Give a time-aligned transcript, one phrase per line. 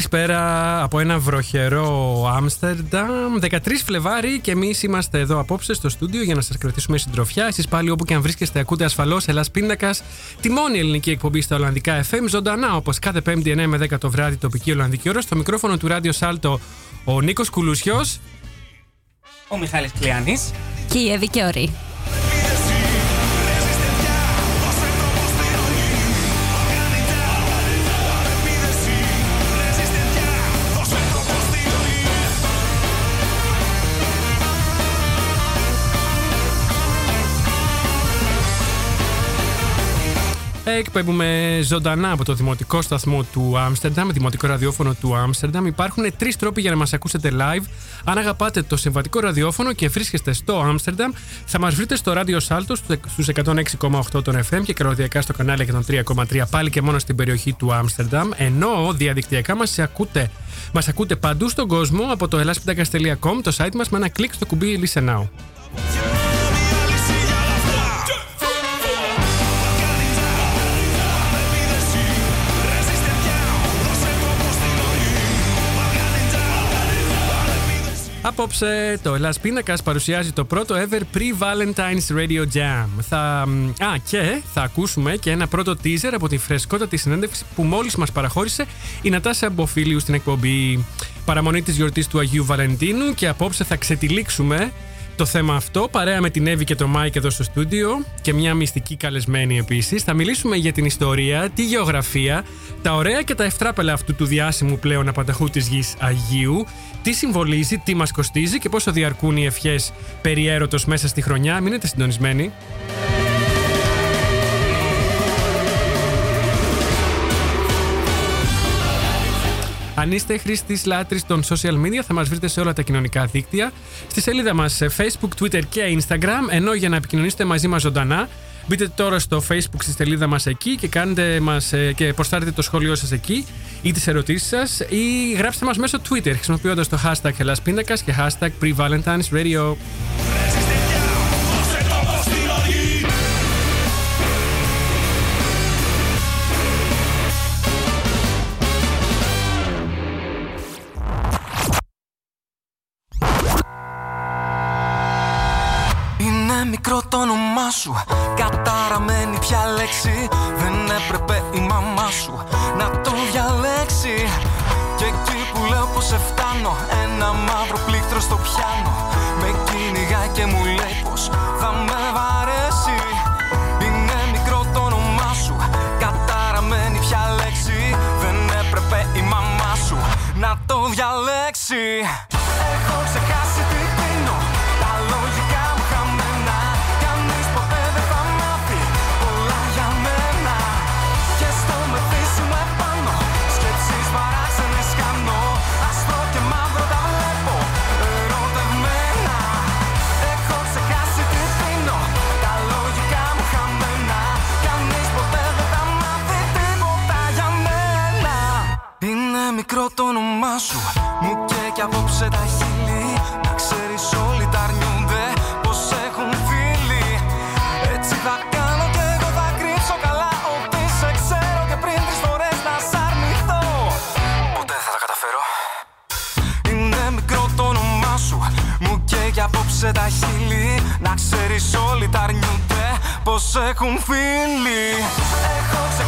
[0.00, 3.34] Καλησπέρα από ένα βροχερό Άμστερνταμ.
[3.40, 7.46] 13 Φλεβάρι και εμείς είμαστε εδώ απόψε στο στούντιο για να σας κρατήσουμε συντροφιά.
[7.46, 9.94] Εσείς πάλι όπου και αν βρίσκεστε, ακούτε ασφαλώς Ελλάς Πίνακα,
[10.40, 14.10] τη μόνη ελληνική εκπομπή στα Ολλανδικά FM, ζωντανά όπως κάθε Πέμπτη 9 με 10 το
[14.10, 15.20] βράδυ τοπική Ολλανδική ώρα.
[15.20, 16.60] Στο μικρόφωνο του Ράδιο Σάλτο
[17.04, 18.20] ο Νίκος Κουλούσιος.
[19.48, 20.50] Ο Μιχάλης Κλειάνης.
[20.88, 21.70] Και η Εύη Κιόρη.
[40.78, 45.66] Εκπέμπουμε ζωντανά από το δημοτικό σταθμό του Άμστερνταμ, δημοτικό ραδιόφωνο του Άμστερνταμ.
[45.66, 47.64] Υπάρχουν τρεις τρόποι για να μας ακούσετε live.
[48.04, 51.12] Αν αγαπάτε το συμβατικό ραδιόφωνο και βρίσκεστε στο Άμστερνταμ,
[51.46, 56.42] θα μας βρείτε στο ράδιο Σάλτος στους 106,8 των FM και καλωδιακά στο κανάλι 103,3
[56.50, 58.28] πάλι και μόνο στην περιοχή του Άμστερνταμ.
[58.36, 60.30] Ενώ διαδικτυακά μας ακούτε,
[60.72, 64.46] μας ακούτε παντού στον κόσμο από το ελάσπιντακα.com, το site μας με ένα κλικ στο
[64.46, 65.28] κουμπί Listen Now.
[78.30, 82.86] Απόψε το Hellas Pindakaas παρουσιάζει το πρώτο ever pre-Valentine's Radio Jam.
[83.00, 83.18] Θα,
[83.78, 88.12] α, και θα ακούσουμε και ένα πρώτο teaser από τη φρεσκότατη συνέντευξη που μόλις μας
[88.12, 88.64] παραχώρησε
[89.02, 90.84] η Νατάσα Μποφίλιου στην εκπομπή
[91.24, 94.72] παραμονή της γιορτής του Αγίου Βαλεντίνου και απόψε θα ξετυλίξουμε
[95.16, 98.54] το θέμα αυτό παρέα με την Εύη και τον Μάικ εδώ στο στούντιο και μια
[98.54, 100.02] μυστική καλεσμένη επίσης.
[100.02, 102.44] Θα μιλήσουμε για την ιστορία, τη γεωγραφία,
[102.82, 106.66] τα ωραία και τα ευτράπελα αυτού του διάσημου πλέον απανταχού της γης Αγίου,
[107.02, 109.92] τι συμβολίζει, τι μας κοστίζει και πόσο διαρκούν οι ευχές
[110.22, 111.60] περί έρωτος μέσα στη χρονιά.
[111.60, 112.52] Μείνετε συντονισμένοι.
[120.00, 123.72] Αν είστε χρήστης λάτρης των social media, θα μας βρείτε σε όλα τα κοινωνικά δίκτυα.
[124.08, 126.48] Στη σελίδα μας σε Facebook, Twitter και Instagram.
[126.50, 128.28] Ενώ για να επικοινωνήσετε μαζί μας ζωντανά,
[128.66, 132.62] μπείτε τώρα στο Facebook στη σελίδα μας εκεί και κάντε μας, ε, και προστάρετε το
[132.62, 133.46] σχόλιο σας εκεί
[133.82, 137.60] ή τις ερωτήσεις σας ή γράψτε μας μέσω Twitter χρησιμοποιώντας το hashtag Ελλάς
[138.04, 139.76] και hashtag Pre-Valentine's Radio.
[156.82, 157.92] Μικρό το όνομά σου.
[158.36, 160.28] Καταραμένη πια λέξη
[160.60, 162.34] Δεν έπρεπε η μαμά σου
[162.78, 164.16] να το διαλέξει.
[164.98, 168.92] Και εκεί που λέω πως σε φτάνω Ένα μαύρο πλήκτρο στο πιάνο.
[169.40, 171.22] Με κυνηγά και μου λέει πως
[171.60, 172.98] θα με βαρέσει.
[173.84, 175.56] Είναι μικρό το όνομά σου
[176.02, 177.78] Καταραμένη πια λέξη.
[178.22, 179.96] Δεν έπρεπε η μαμά σου
[180.42, 181.84] να το διαλέξει.
[182.74, 183.79] Έχω ξεχάσει τι
[233.56, 234.90] έχουν φίλοι
[235.58, 235.99] Έχω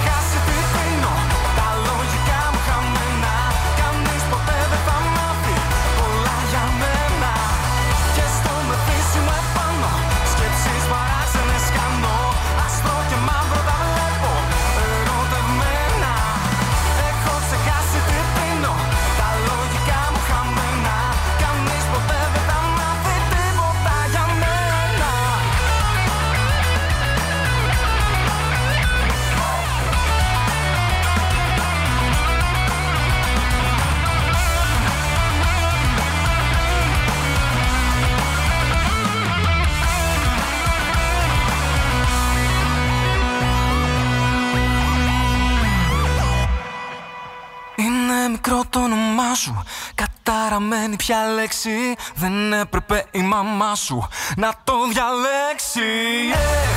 [50.63, 55.81] Καταραμένη πια λέξη Δεν έπρεπε η μαμά σου Να το διαλέξει.
[56.33, 56.72] Έχω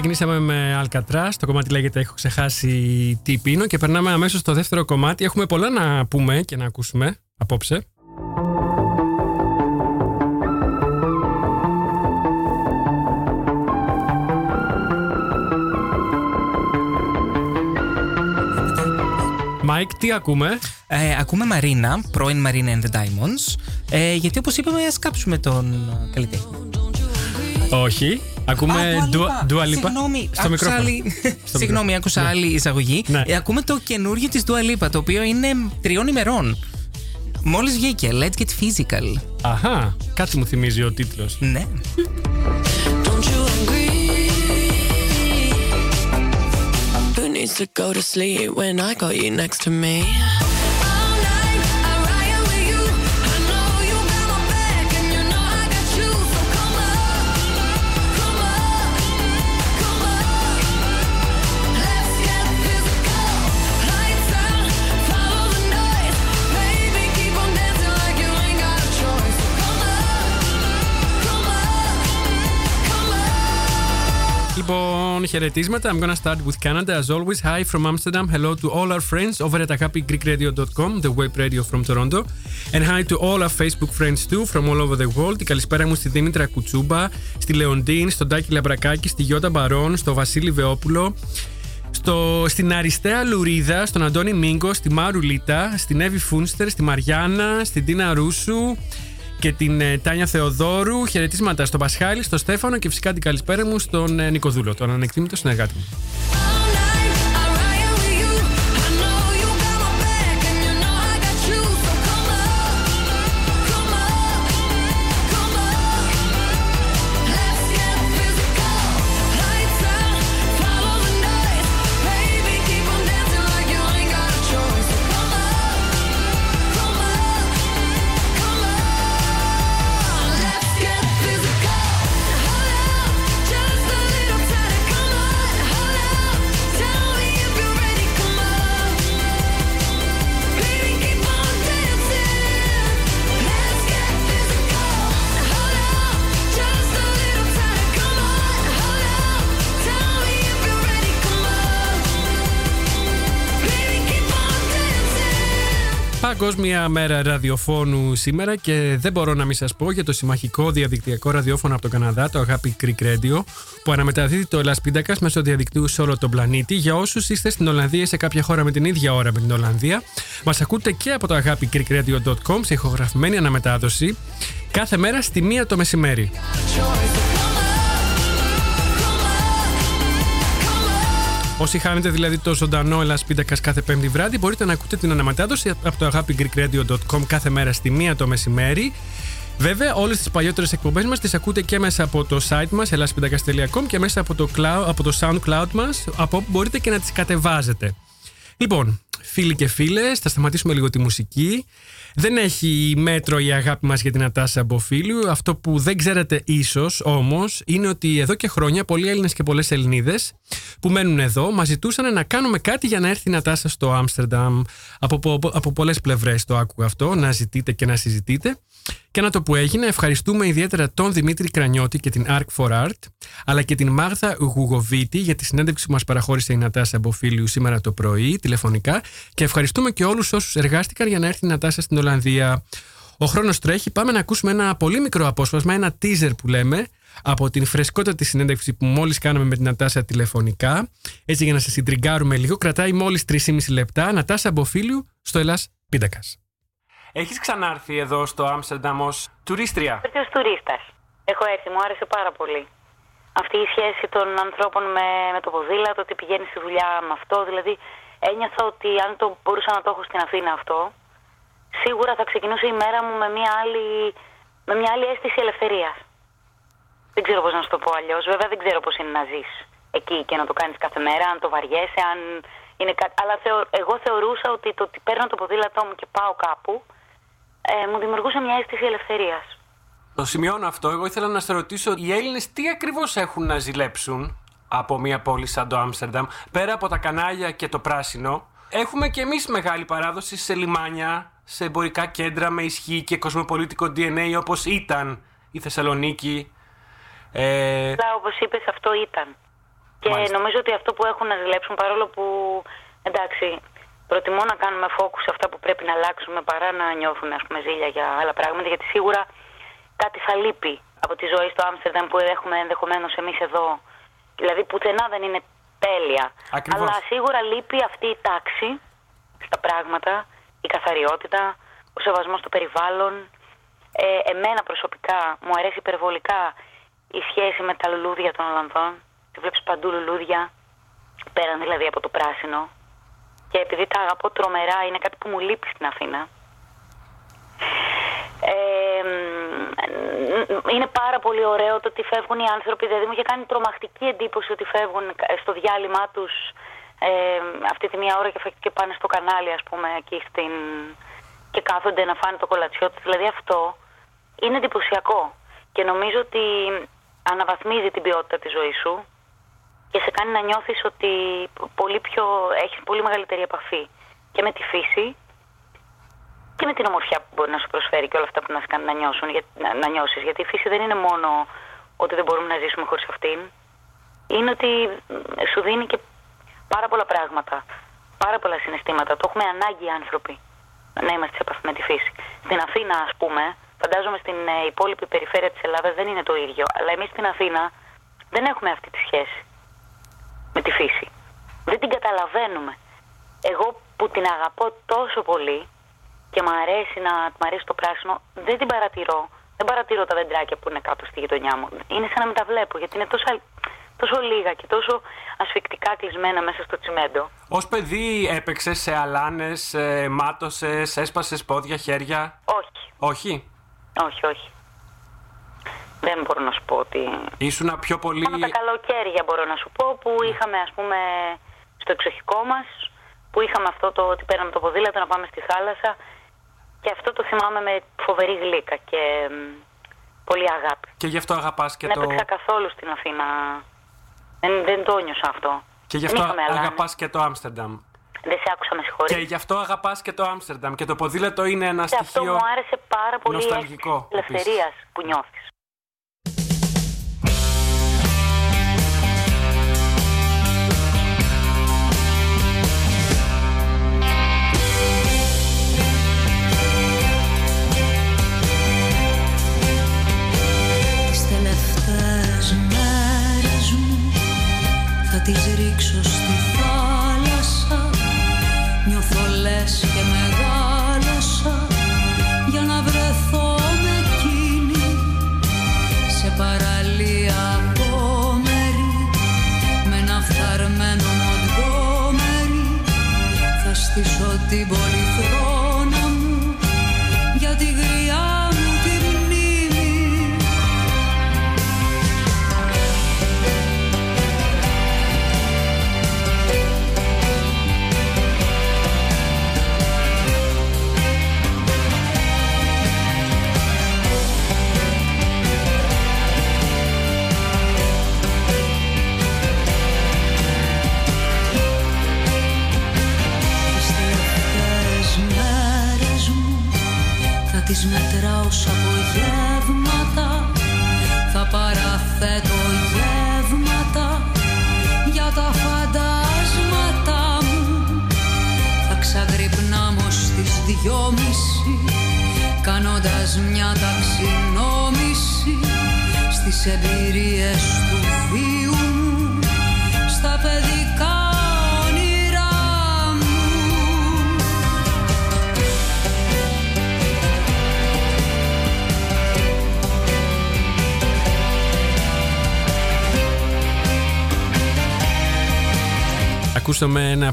[0.00, 1.30] ξεκινήσαμε με Alcatraz.
[1.38, 3.66] Το κομμάτι λέγεται Έχω ξεχάσει τι πίνω.
[3.66, 5.24] Και περνάμε αμέσως στο δεύτερο κομμάτι.
[5.24, 7.84] Έχουμε πολλά να πούμε και να ακούσουμε απόψε.
[19.62, 23.54] Μάικ, τι ακούμε; Ε, ακούμε Μαρίνα, πρώην Marina and the Diamonds.
[23.90, 26.56] Ε, γιατί όπως είπαμε, ας κάψουμε τον ε, καλλιτέχνη.
[27.70, 28.20] Όχι.
[28.44, 29.08] Ακούμε
[29.48, 29.66] Dua Lipa.
[29.72, 30.80] Συγγνώμη, στο άκουσα μικρόφωνο.
[30.80, 31.02] άλλη...
[31.44, 31.96] Στο Συγγνώμη, μικρόφωνο.
[31.96, 32.28] άκουσα Ναι.
[32.28, 33.04] άλλη εισαγωγή.
[33.06, 33.22] Ναι.
[33.26, 34.52] Ε, ακούμε το καινούριο της Dua
[34.84, 35.48] Lipa, το οποίο είναι
[35.80, 36.58] τριών ημερών.
[37.42, 39.20] Μόλις βγήκε, Let's Get Physical.
[39.42, 41.36] Αχά, κάτι μου θυμίζει ο τίτλος.
[41.40, 41.66] Ναι.
[43.04, 43.88] Don't you agree?
[47.16, 49.94] Who needs to go to sleep when I got you next to me?
[75.30, 75.90] Χαιρετίσματα.
[75.92, 77.40] I'm gonna start with Canada as always.
[77.50, 78.26] Hi from Amsterdam.
[78.34, 82.20] Hello to all our friends over at happygreekradio.com, the web radio from Toronto.
[82.74, 85.40] And hi to all our Facebook friends too from all over the world.
[85.40, 90.14] Η καλησπέρα μου στη Δήμητρα Κουτσούμπα, στη Λεοντίν, στον Τάκη Λαμπρακάκη, στη Γιώτα Μπαρόν, στο
[90.14, 91.14] Βασίλη Βεόπουλο.
[91.90, 97.64] Στο, στην Αριστέα Λουρίδα, στον Αντώνη Μίγκο, στη Μάρου Λίτα, στην Εύη Φούνστερ, στη Μαριάννα,
[97.64, 98.76] στην Τίνα Ρούσου
[99.40, 101.06] και την ε, Τάνια Θεοδόρου.
[101.06, 105.36] Χαιρετίσματα στον Πασχάλη, στον Στέφανο και φυσικά την καλησπέρα μου στον ε, Νικοδούλο, τον ανεκτήμητο
[105.36, 105.84] συνεργάτη μου.
[156.50, 161.30] Παγκόσμια μέρα ραδιοφώνου σήμερα και δεν μπορώ να μην σας πω για το συμμαχικό διαδικτυακό
[161.30, 163.42] ραδιόφωνο από το Καναδά, το Αγάπη Creek Radio,
[163.84, 166.74] που αναμεταδίδει το Ελλάς Πίντακας μέσω διαδικτύου σε όλο τον πλανήτη.
[166.74, 169.50] Για όσους είστε στην Ολλανδία ή σε κάποια χώρα με την ίδια ώρα με την
[169.50, 170.02] Ολλανδία,
[170.44, 174.16] μας ακούτε και από το αγάπη creekradio.com σε ηχογραφημένη αναμετάδοση
[174.70, 176.30] κάθε μέρα στη μία το μεσημέρι.
[181.60, 185.70] Όσοι χάνετε δηλαδή το ζωντανό Ελλάς Πίντακας κάθε πέμπτη βράδυ, μπορείτε να ακούτε την αναμετάδοση
[185.82, 186.34] από το αγάπη
[187.26, 188.92] κάθε μέρα στη μία το μεσημέρι.
[189.58, 193.82] Βέβαια, όλες τις παλιότερες εκπομπές μας τις ακούτε και μέσα από το site μας, ελλάσπιντακα.com
[193.86, 197.12] και μέσα από το, cloud, από το SoundCloud μας, από όπου μπορείτε και να τις
[197.12, 197.94] κατεβάζετε.
[198.56, 201.64] Λοιπόν, φίλοι και φίλες, θα σταματήσουμε λίγο τη μουσική.
[202.14, 205.30] Δεν έχει μέτρο η αγάπη μας για την Ατάσα Μποφίλιου.
[205.30, 209.70] Αυτό που δεν ξέρετε ίσως όμως είναι ότι εδώ και χρόνια πολλοί Έλληνες και πολλές
[209.70, 210.32] Ελληνίδες
[210.80, 214.62] που μένουν εδώ μας ζητούσαν να κάνουμε κάτι για να έρθει η Νατάσα στο Άμστερνταμ.
[214.98, 218.56] Από, από, από πολλές πλευρές το άκουγα αυτό, να ζητείτε και να συζητείτε.
[219.10, 223.08] Και να το που έγινε, ευχαριστούμε ιδιαίτερα τον Δημήτρη Κρανιώτη και την Arc for Art,
[223.44, 227.80] αλλά και την Μάγδα Γουγοβίτη για τη συνέντευξη που μας παραχώρησε η Νατάσα Μποφίλιου σήμερα
[227.80, 229.02] το πρωί, τηλεφωνικά.
[229.34, 232.64] Και ευχαριστούμε και όλους όσους εργάστηκαν για να έρθει η Νατάσα στην Ολλανδία.
[233.18, 233.90] Ο χρόνος τρέχει.
[233.90, 236.86] Πάμε να ακούσουμε ένα πολύ μικρό απόσπασμα, ένα teaser που λέμε,
[237.22, 240.88] από την φρεσκότατη συνέντευξης που μόλις κάναμε με την Νατάσα τηλεφωνικά.
[241.24, 244.12] Έτσι για να σας συντριγκάρουμε λίγο, κρατάει μόλις 3,5 λεπτά.
[244.12, 246.38] Νατάσα Μποφίλιου στο Ελλάς Πίντακας.
[247.12, 250.82] Έχεις ξανάρθει εδώ στο Άμστερνταμ ως τουρίστρια; Έρθει ως τουρίστας.
[251.24, 252.62] Έχω έρθει, μου άρεσε πάρα πολύ.
[253.42, 257.36] Αυτή η σχέση των ανθρώπων με, με το ποδήλατο, ότι πηγαίνεις στη δουλειά με αυτό.
[257.48, 257.72] Δηλαδή,
[258.28, 260.78] ένιωθα ότι αν το μπορούσα να το έχω στην Αθήνα αυτό,
[261.82, 263.86] σίγουρα θα ξεκινούσε η μέρα μου με μια άλλη,
[264.68, 265.96] με μια άλλη αίσθηση ελευθερίας.
[267.14, 268.24] Δεν ξέρω πώς να σου το πω αλλιώς.
[268.32, 269.50] Βέβαια δεν ξέρω πώς είναι να ζεις
[269.98, 272.18] εκεί και να το κάνεις κάθε μέρα, αν το βαριέσαι, αν
[272.80, 273.14] είναι κάτι...
[273.22, 276.72] Αλλά θεω- εγώ θεωρούσα ότι το ότι παίρνω το ποδήλατό μου και πάω κάπου,
[277.72, 279.44] ε, μου δημιουργούσε μια αίσθηση ελευθερίας.
[280.14, 280.88] Το σημειώνω αυτό.
[280.88, 285.46] Εγώ ήθελα να σε ρωτήσω, οι Έλληνες τι ακριβώς έχουν να ζηλέψουν από μια πόλη
[285.46, 290.36] σαν το Άμστερνταμ, πέρα από τα κανάλια και το πράσινο; Έχουμε και εμείς μεγάλη παράδοση
[290.36, 296.52] σε λιμάνια, σε εμπορικά κέντρα με ισχύ και κοσμοπολίτικο DNA όπως ήταν η Θεσσαλονίκη.
[297.32, 297.42] Ε,
[297.86, 299.36] Αλλά όπως είπες αυτό ήταν.
[300.00, 300.38] Και Μάλιστα.
[300.38, 302.24] νομίζω ότι αυτό που έχουν να ζηλέψουν, παρόλο που
[303.02, 303.46] εντάξει,
[304.06, 307.58] προτιμώ να κάνουμε focus σε αυτά που πρέπει να αλλάξουμε παρά να νιώθουν ας πούμε,
[307.66, 309.20] ζήλια για άλλα πράγματα, γιατί σίγουρα
[310.02, 313.66] κάτι θα λείπει από τη ζωή στο Άμστερνταμ που έχουμε ενδεχομένως εμείς εδώ.
[314.40, 315.40] Δηλαδή πουθενά δεν είναι
[315.86, 316.24] τέλεια.
[316.58, 316.80] Ακριβώς.
[316.80, 318.68] Αλλά σίγουρα λείπει αυτή η τάξη
[319.46, 320.12] στα πράγματα,
[320.60, 321.56] η καθαριότητα,
[321.94, 323.12] ο σεβασμός στο περιβάλλον.
[323.92, 326.54] Ε, εμένα προσωπικά μου αρέσει υπερβολικά
[327.10, 328.92] η σχέση με τα λουλούδια των Ολλανδών.
[329.32, 330.50] Τη βλέπεις παντού λουλούδια,
[331.32, 332.68] πέραν δηλαδή από το πράσινο.
[333.50, 336.28] Και επειδή τα αγαπώ τρομερά, είναι κάτι που μου λείπει στην Αθήνα.
[338.40, 342.86] Ε, μ, είναι πάρα πολύ ωραίο το ότι φεύγουν οι άνθρωποι.
[342.86, 345.06] Δηλαδή μου είχε κάνει τρομακτική εντύπωση ότι φεύγουν
[345.40, 346.32] στο διάλειμμα τους
[347.08, 347.10] ε,
[347.72, 350.52] αυτή τη μία ώρα και, φε- και πάνε στο κανάλι ας πούμε εκεί στην...
[351.50, 353.02] και κάθονται να φάνε το κολατσιό τους.
[353.02, 353.76] Δηλαδή αυτό
[354.42, 355.34] είναι εντυπωσιακό
[355.72, 356.44] και νομίζω ότι
[357.22, 359.04] αναβαθμίζει την ποιότητα της ζωής σου
[359.90, 361.12] και σε κάνει να νιώθεις ότι
[361.74, 362.24] πολύ πιο,
[362.64, 363.88] έχεις πολύ μεγαλύτερη επαφή
[364.32, 365.16] και με τη φύση
[366.56, 368.66] και με την ομορφιά που μπορεί να σου προσφέρει και όλα αυτά που να σε
[368.66, 370.22] κάνει να, νιώσουν, για, να, να νιώσεις.
[370.22, 371.28] Γιατί η φύση δεν είναι μόνο
[371.96, 373.38] ότι δεν μπορούμε να ζήσουμε χωρίς αυτήν.
[374.26, 374.70] Είναι ότι
[375.08, 375.14] μ,
[375.52, 375.98] σου δίνει και
[376.74, 377.56] πάρα πολλά πράγματα,
[378.24, 379.12] πάρα πολλά συναισθήματα.
[379.16, 380.34] Το έχουμε ανάγκη οι άνθρωποι
[381.06, 382.10] να είμαστε σε επαφή με τη φύση.
[382.46, 383.42] Στην Αθήνα, ας πούμε,
[383.82, 386.64] φαντάζομαι στην ε, υπόλοιπη περιφέρεια της Ελλάδας δεν είναι το ίδιο.
[386.76, 387.62] Αλλά εμείς στην Αθήνα
[388.34, 389.38] δεν έχουμε αυτή τη σχέση
[390.54, 391.06] με τη φύση.
[391.64, 392.72] Δεν την καταλαβαίνουμε.
[393.52, 395.60] Εγώ που την αγαπώ τόσο πολύ
[396.32, 398.14] και μ' αρέσει, να, μ' αρέσει το πράσινο,
[398.46, 399.28] δεν την παρατηρώ.
[399.56, 401.68] Δεν παρατηρώ τα δεντράκια που είναι κάτω στη γειτονιά μου.
[401.94, 403.24] Είναι σαν να μην τα βλέπω, γιατί είναι τόσο,
[404.00, 405.00] τόσο λίγα και τόσο
[405.36, 407.22] ασφικτικά κλεισμένα μέσα στο τσιμέντο.
[407.48, 409.76] Ω παιδί έπαιξες σε αλάνες,
[410.10, 413.32] μάτωσες, έσπασες πόδια, χέρια; Όχι, Όχι;
[414.06, 414.48] όχι, όχι.
[416.00, 417.00] Δεν μπορώ να σου πω ότι...
[417.38, 418.22] Ήσουνα πιο πολύ.
[418.22, 420.96] Μόνο τα καλοκαίρια μπορώ να σου πω που είχαμε ας πούμε
[421.82, 422.66] στο εξοχικό μας
[423.30, 425.96] που είχαμε αυτό το ότι παίρναμε το ποδήλατο να πάμε στη θάλασσα
[426.82, 429.34] και αυτό το θυμάμαι με φοβερή γλύκα και μ,
[430.24, 430.88] πολύ αγάπη.
[430.96, 432.02] Και γι' αυτό αγαπάς και Δεν το.
[432.02, 433.24] έπαιξα καθόλου στην Αθήνα.
[434.40, 435.62] Δεν, δεν το νιώσα αυτό.
[435.86, 436.60] Και γι' Δεν αυτό είχαμε αλάνες.
[436.66, 437.78] αγαπάς και το Άμστερνταμ.
[438.22, 439.14] Δεν σε άκουσα, με συγχωρείς.
[439.16, 440.74] Και γι' αυτό αγαπάς και το Άμστερνταμ.
[440.74, 442.32] Και το ποδήλατο είναι ένα Και αυτό στοιχείο.
[442.32, 445.48] μου άρεσε πάρα πολύ η νοσταλγικό, αίσθηση της ελευθερίας που νιώθεις.
[465.24, 466.39] Τις ρίξω στη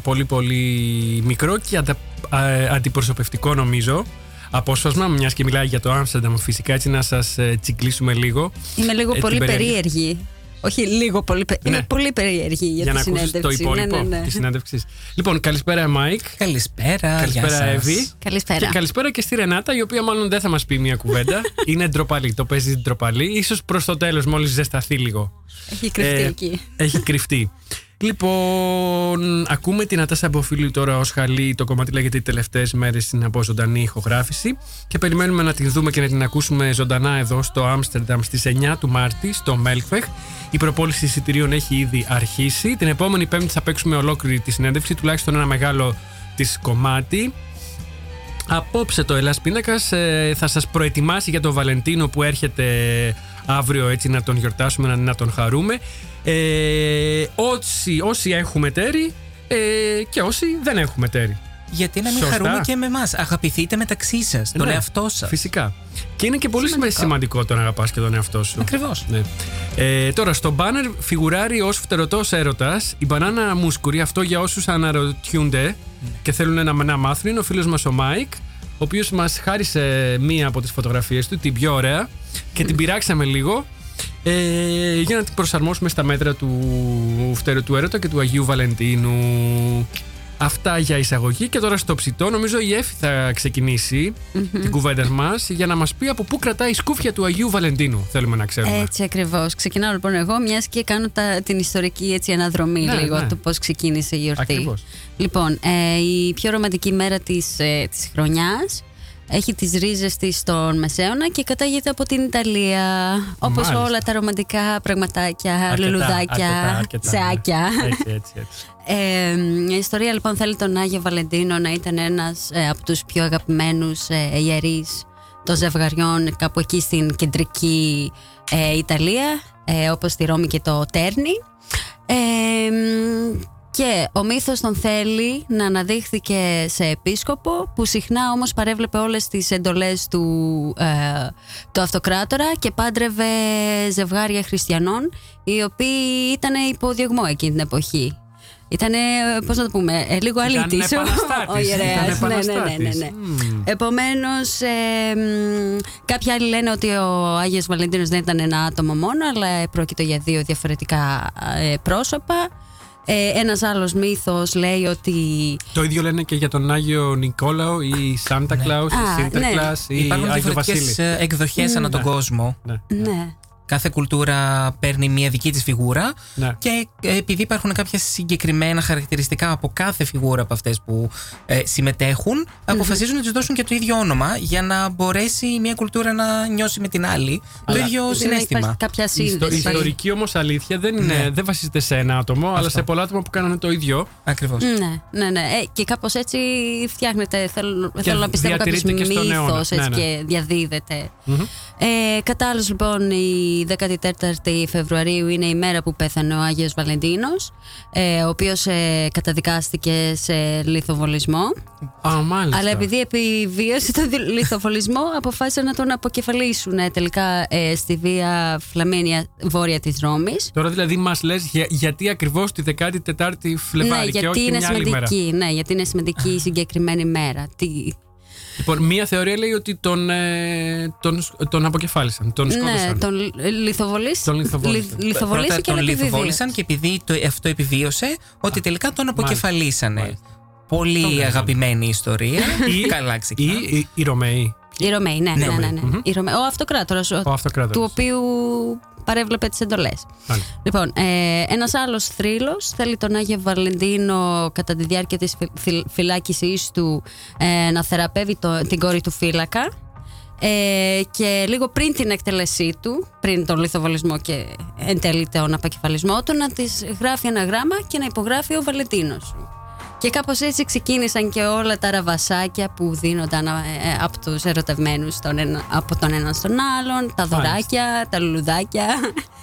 [0.07, 0.61] πολύ πολύ
[1.25, 1.97] μικρό και αντα...
[2.29, 2.39] α,
[2.71, 4.05] αντιπροσωπευτικό νομίζω
[4.51, 8.51] απόσπασμα, μιας και μιλάει για το Άμστερνταμ φυσικά, έτσι να σας τσιγκλίσουμε λίγο.
[8.75, 9.81] Είμαι λίγο Ε, πολύ την περιέργεια.
[9.81, 10.17] περίεργη.
[10.61, 11.69] Όχι λίγο πολύ περίεργη.
[11.71, 11.77] Ναι.
[11.77, 13.61] Είμαι πολύ περίεργη για, Για τη να ακούσει το συνέντευξη.
[13.61, 14.23] υπόλοιπο Ναι, ναι, ναι.
[14.23, 14.85] της συνέντευξης.
[15.15, 16.19] Λοιπόν, καλησπέρα, Μάικ.
[16.37, 16.97] Καλησπέρα.
[16.97, 17.59] Καλησπέρα, γεια σας.
[17.59, 18.07] Εύη.
[18.23, 18.59] Καλησπέρα.
[18.59, 21.41] Και καλησπέρα και στη Ρενάτα, η οποία μάλλον δεν θα μας πει μια κουβέντα.
[21.71, 22.33] Είναι ντροπαλή.
[22.33, 23.41] Το παίζει ντροπαλή.
[23.43, 25.31] σω προς το τέλος, μόλις ζεσταθεί λίγο.
[25.71, 26.61] Έχει κρυφτεί Ε, εκεί.
[26.75, 27.51] Έχει κρυφτεί.
[27.99, 31.55] Λοιπόν, ακούμε την Ατάσα Μποφίλου τώρα ως χαλή.
[31.55, 34.57] Το κομμάτι λέγεται Οι τελευταίες μέρες είναι από ζωντανή ηχογράφηση.
[34.87, 38.77] Και περιμένουμε να την δούμε και να την ακούσουμε ζωντανά εδώ στο Άμστερνταμ στις 9
[38.79, 40.05] του Μάρτη, στο Μέλκβεχ.
[40.51, 42.75] Η προπόληση εισιτηρίων έχει ήδη αρχίσει.
[42.75, 45.95] Την επόμενη Πέμπτη θα παίξουμε ολόκληρη τη συνέντευξη, τουλάχιστον ένα μεγάλο
[46.35, 47.33] της κομμάτι.
[48.47, 52.65] Απόψε το Ελλάς Πίνακας ε, θα σας προετοιμάσει για τον Βαλεντίνο που έρχεται
[53.45, 55.79] αύριο έτσι να τον γιορτάσουμε, να, να τον χαρούμε.
[56.31, 59.13] Ε, όσοι, όσοι έχουμε ταίρι
[59.47, 59.57] ε,
[60.09, 61.37] και όσοι δεν έχουμε ταίρι.
[61.71, 62.31] Γιατί να μην Σωστά.
[62.35, 63.13] χαρούμε και με εμάς.
[63.13, 65.29] Αγαπηθείτε μεταξύ σας, τον Ναι, εαυτό σας.
[65.29, 65.73] Φυσικά.
[66.15, 66.99] Και είναι και πολύ Σημαντικό.
[66.99, 68.57] σημαντικό, το να αγαπάς και τον εαυτό σου.
[68.61, 69.05] Ακριβώς.
[69.09, 69.21] Ναι.
[69.75, 74.01] Ε, τώρα, στο μπάνερ φιγουράρει ως φτερωτός έρωτας η μπανάνα μουσκουρή.
[74.01, 75.75] Αυτό για όσους αναρωτιούνται
[76.21, 77.29] και θέλουν να, να μάθουν.
[77.29, 78.31] Είναι ο φίλος μας ο Μάικ,
[78.63, 82.09] ο οποίος μας χάρισε μία από τις φωτογραφίες του, την πιο ωραία,
[82.53, 83.65] και την πειράξαμε λίγο.
[84.23, 86.61] Ε, για να την προσαρμόσουμε στα μέτρα του
[87.35, 89.87] φτερωτού έρωτα και του Αγίου Βαλεντίνου.
[90.39, 94.13] Αυτά για εισαγωγή και τώρα στο ψητό νομίζω η Εφη θα ξεκινήσει
[94.51, 98.07] την κουβέντα μας για να μας πει από πού κρατάει η σκούφια του Αγίου Βαλεντίνου
[98.11, 98.77] θέλουμε να ξέρουμε.
[98.77, 99.55] Έτσι ακριβώς.
[99.55, 103.27] Ξεκινάω λοιπόν εγώ, μιας και κάνω τα, την ιστορική έτσι, αναδρομή Ναι, λίγο ναι.
[103.27, 104.41] του πώς ξεκίνησε η γιορτή.
[104.41, 104.83] Ακριβώς.
[105.17, 108.83] Λοιπόν, ε, η πιο ρομαντική μέρα της ε, της χρονιάς
[109.29, 113.15] έχει τις ρίζες της στον Μεσαίωνα και κατάγεται από την Ιταλία.
[113.39, 113.83] Όπως Μάλιστα.
[113.83, 117.11] όλα τα ρομαντικά πραγματάκια, Αρκετά, λουλουδάκια, αρκετά, αρκετά, ναι.
[117.11, 117.69] τσεάκια.
[117.85, 118.65] Έτσι, έτσι, έτσι.
[118.89, 123.23] Ε, η ιστορία λοιπόν θέλει τον Άγιο Βαλεντίνο να ήταν ένας ε, από τους πιο
[123.23, 125.03] αγαπημένους ε, ιερείς
[125.43, 128.11] των ζευγαριών κάπου εκεί στην κεντρική
[128.51, 131.41] ε, Ιταλία ε, όπως στη Ρώμη και το Τέρνη
[132.05, 132.15] ε,
[132.71, 133.39] μ,
[133.77, 139.51] και ο μύθος τον θέλει να αναδείχθηκε σε επίσκοπο που συχνά όμως παρέβλεπε όλες τις
[139.51, 140.23] εντολές του,
[140.77, 141.27] ε,
[141.71, 143.23] του αυτοκράτορα και πάντρευε
[143.91, 145.09] ζευγάρια χριστιανών
[145.43, 148.17] οι οποίοι ήταν υποδιωγμό εκείνη την εποχή.
[148.69, 148.91] Ήταν,
[149.45, 150.91] πώς να το πούμε, ε, λίγο Ήταν αλήτης.
[150.91, 152.17] επαναστάτης, Ο ιερέας.
[152.17, 152.95] ήταν Ναι, ναι, ναι, ναι, επαναστάτης.
[152.99, 153.09] ναι.
[153.13, 153.61] Μμμ.
[153.65, 159.25] Επομένως, ε, μ, κάποιοι άλλοι λένε ότι ο Άγιος Βαλεντίνος δεν ήταν ένα άτομο μόνο,
[159.35, 162.49] αλλά πρόκειται για δύο διαφορετικά ε, πρόσωπα.
[163.09, 165.13] Ε, ένας άλλος μύθος λέει ότι
[165.73, 170.05] Το ίδιο λένε και για τον Άγιο Νικόλαο ή Σάντα Κλάους ή Α, Σίντερκλάς ή
[170.05, 171.07] Υπάρχουν Άγιο διαφορετικές Βασίλη.
[171.19, 172.57] εκδοχές ανά τον κόσμο.
[172.87, 173.35] Ναι.
[173.69, 176.55] Ναι, Κάθε κουλτούρα παίρνει μια δική της φιγούρα Ναι.
[176.59, 181.09] και ε, επειδή υπάρχουν κάποια συγκεκριμένα χαρακτηριστικά από κάθε φιγούρα από αυτές που
[181.45, 186.13] ε, συμμετέχουν, αποφασίζουν να τους δώσουν και το ίδιο όνομα για να μπορέσει μια κουλτούρα
[186.13, 188.59] να νιώσει με την άλλη το ίδιο Δηλαδή να συνέστημα.
[188.59, 189.57] υπάρχει κάποια Η ιστο- η σύνδεση.
[189.57, 191.29] ιστορική όμως αλήθεια δεν, είναι, Ναι.
[191.29, 194.07] δεν βασίζεται σε ένα άτομο, αλλά σε πολλά άτομα που κάνανε το ίδιο.
[194.23, 194.63] Ακριβώς.
[194.63, 195.39] Ναι, ναι, ναι.
[195.39, 196.37] Ε, και κάπως έτσι
[196.87, 199.51] φτιάχνεται, θέλω, Και θέλω να πιστεύω κάποιος διατηρείται και στον αιώνα.
[199.51, 200.01] μύθος έτσι, Ναι, ναι.
[200.01, 201.09] και διαδίδεται.
[201.79, 207.51] Ε, κατά άλλους, λοιπόν η 14η Φεβρουαρίου είναι η μέρα που πέθανε ο Άγιος Βαλεντίνος
[207.93, 211.43] ε, ο οποίος ε, καταδικάστηκε σε λιθοβολισμό
[212.07, 212.57] Α, μάλιστα.
[212.59, 218.59] αλλά επειδή επιβίωσε τον δι- λιθοβολισμό αποφάσισαν να τον αποκεφαλίσουν ε, τελικά ε, στη Βία
[218.71, 224.19] Φλαμίνια βόρεια της Ρώμης Τώρα δηλαδή μας λες γιατί ακριβώς τη 14η Φλεβάρη ναι, και
[224.19, 225.07] γιατί όχι είναι μια άλλη μέρα.
[225.07, 227.47] σημαντική, ναι, γιατί είναι σημαντική η συγκεκριμένη μέρα.
[227.55, 227.67] Τι,
[228.57, 232.99] Λοιπόν, μία θεωρία λέει ότι τον, ε, τον, τον αποκεφάλισαν, τον ναι, σκότωσαν.
[232.99, 233.13] τον
[233.63, 234.23] λιθοβολήσαν.
[234.25, 234.97] Τον λιθοβόλησαν.
[234.99, 240.01] λιθοβολήθηκε Πρώτα τον αλλά λιθοβόλησαν και επειδή το, αυτό επιβίωσε, ότι τελικά τον αποκεφαλίσανε.
[240.01, 240.25] Μάλιστα.
[240.67, 241.25] Πολύ Το λέγαμε.
[241.25, 242.39] αγαπημένη ιστορία.
[242.77, 243.59] Ή- Καλά Ή ξεκινάμε.
[243.59, 245.53] οι, οι Ρωμαίοι, Οι Ρωμαίοι, ναι, ναι, ναι.
[245.55, 245.81] ναι, ναι.
[245.81, 245.99] Μμμ.
[246.03, 246.33] Οι Ρωμαίοι.
[246.33, 247.77] Ο αυτοκράτορας, ο- ο αυτοκράτορας.
[247.77, 248.21] του οποίου
[249.07, 250.05] παρέβλεπε τις εντολές.
[250.27, 250.51] Μάλιστα.
[250.63, 255.85] Λοιπόν, ε, ένας άλλος θρύλος θέλει τον Άγιο Βαλεντίνο κατά τη διάρκεια της φυ- φυ-
[255.89, 257.03] φυλάκισής του
[257.37, 259.71] ε, να θεραπεύει το, την κόρη του φύλακα
[260.39, 264.45] ε, και λίγο πριν την εκτέλεσή του, πριν τον λιθοβολισμό και
[264.77, 269.23] εν τέλει τον απακεφαλισμό του, να της γράφει ένα γράμμα και να υπογράφει ο Βαλεντίνος
[269.25, 269.56] σου.
[269.97, 275.19] Και κάπως έτσι ξεκίνησαν και όλα τα ραβασάκια που δίνονταν ε, ε, από τους ερωτευμένους
[275.19, 278.85] τον ένα- από τον έναν στον άλλον, τα δωράκια, τα λουλουδάκια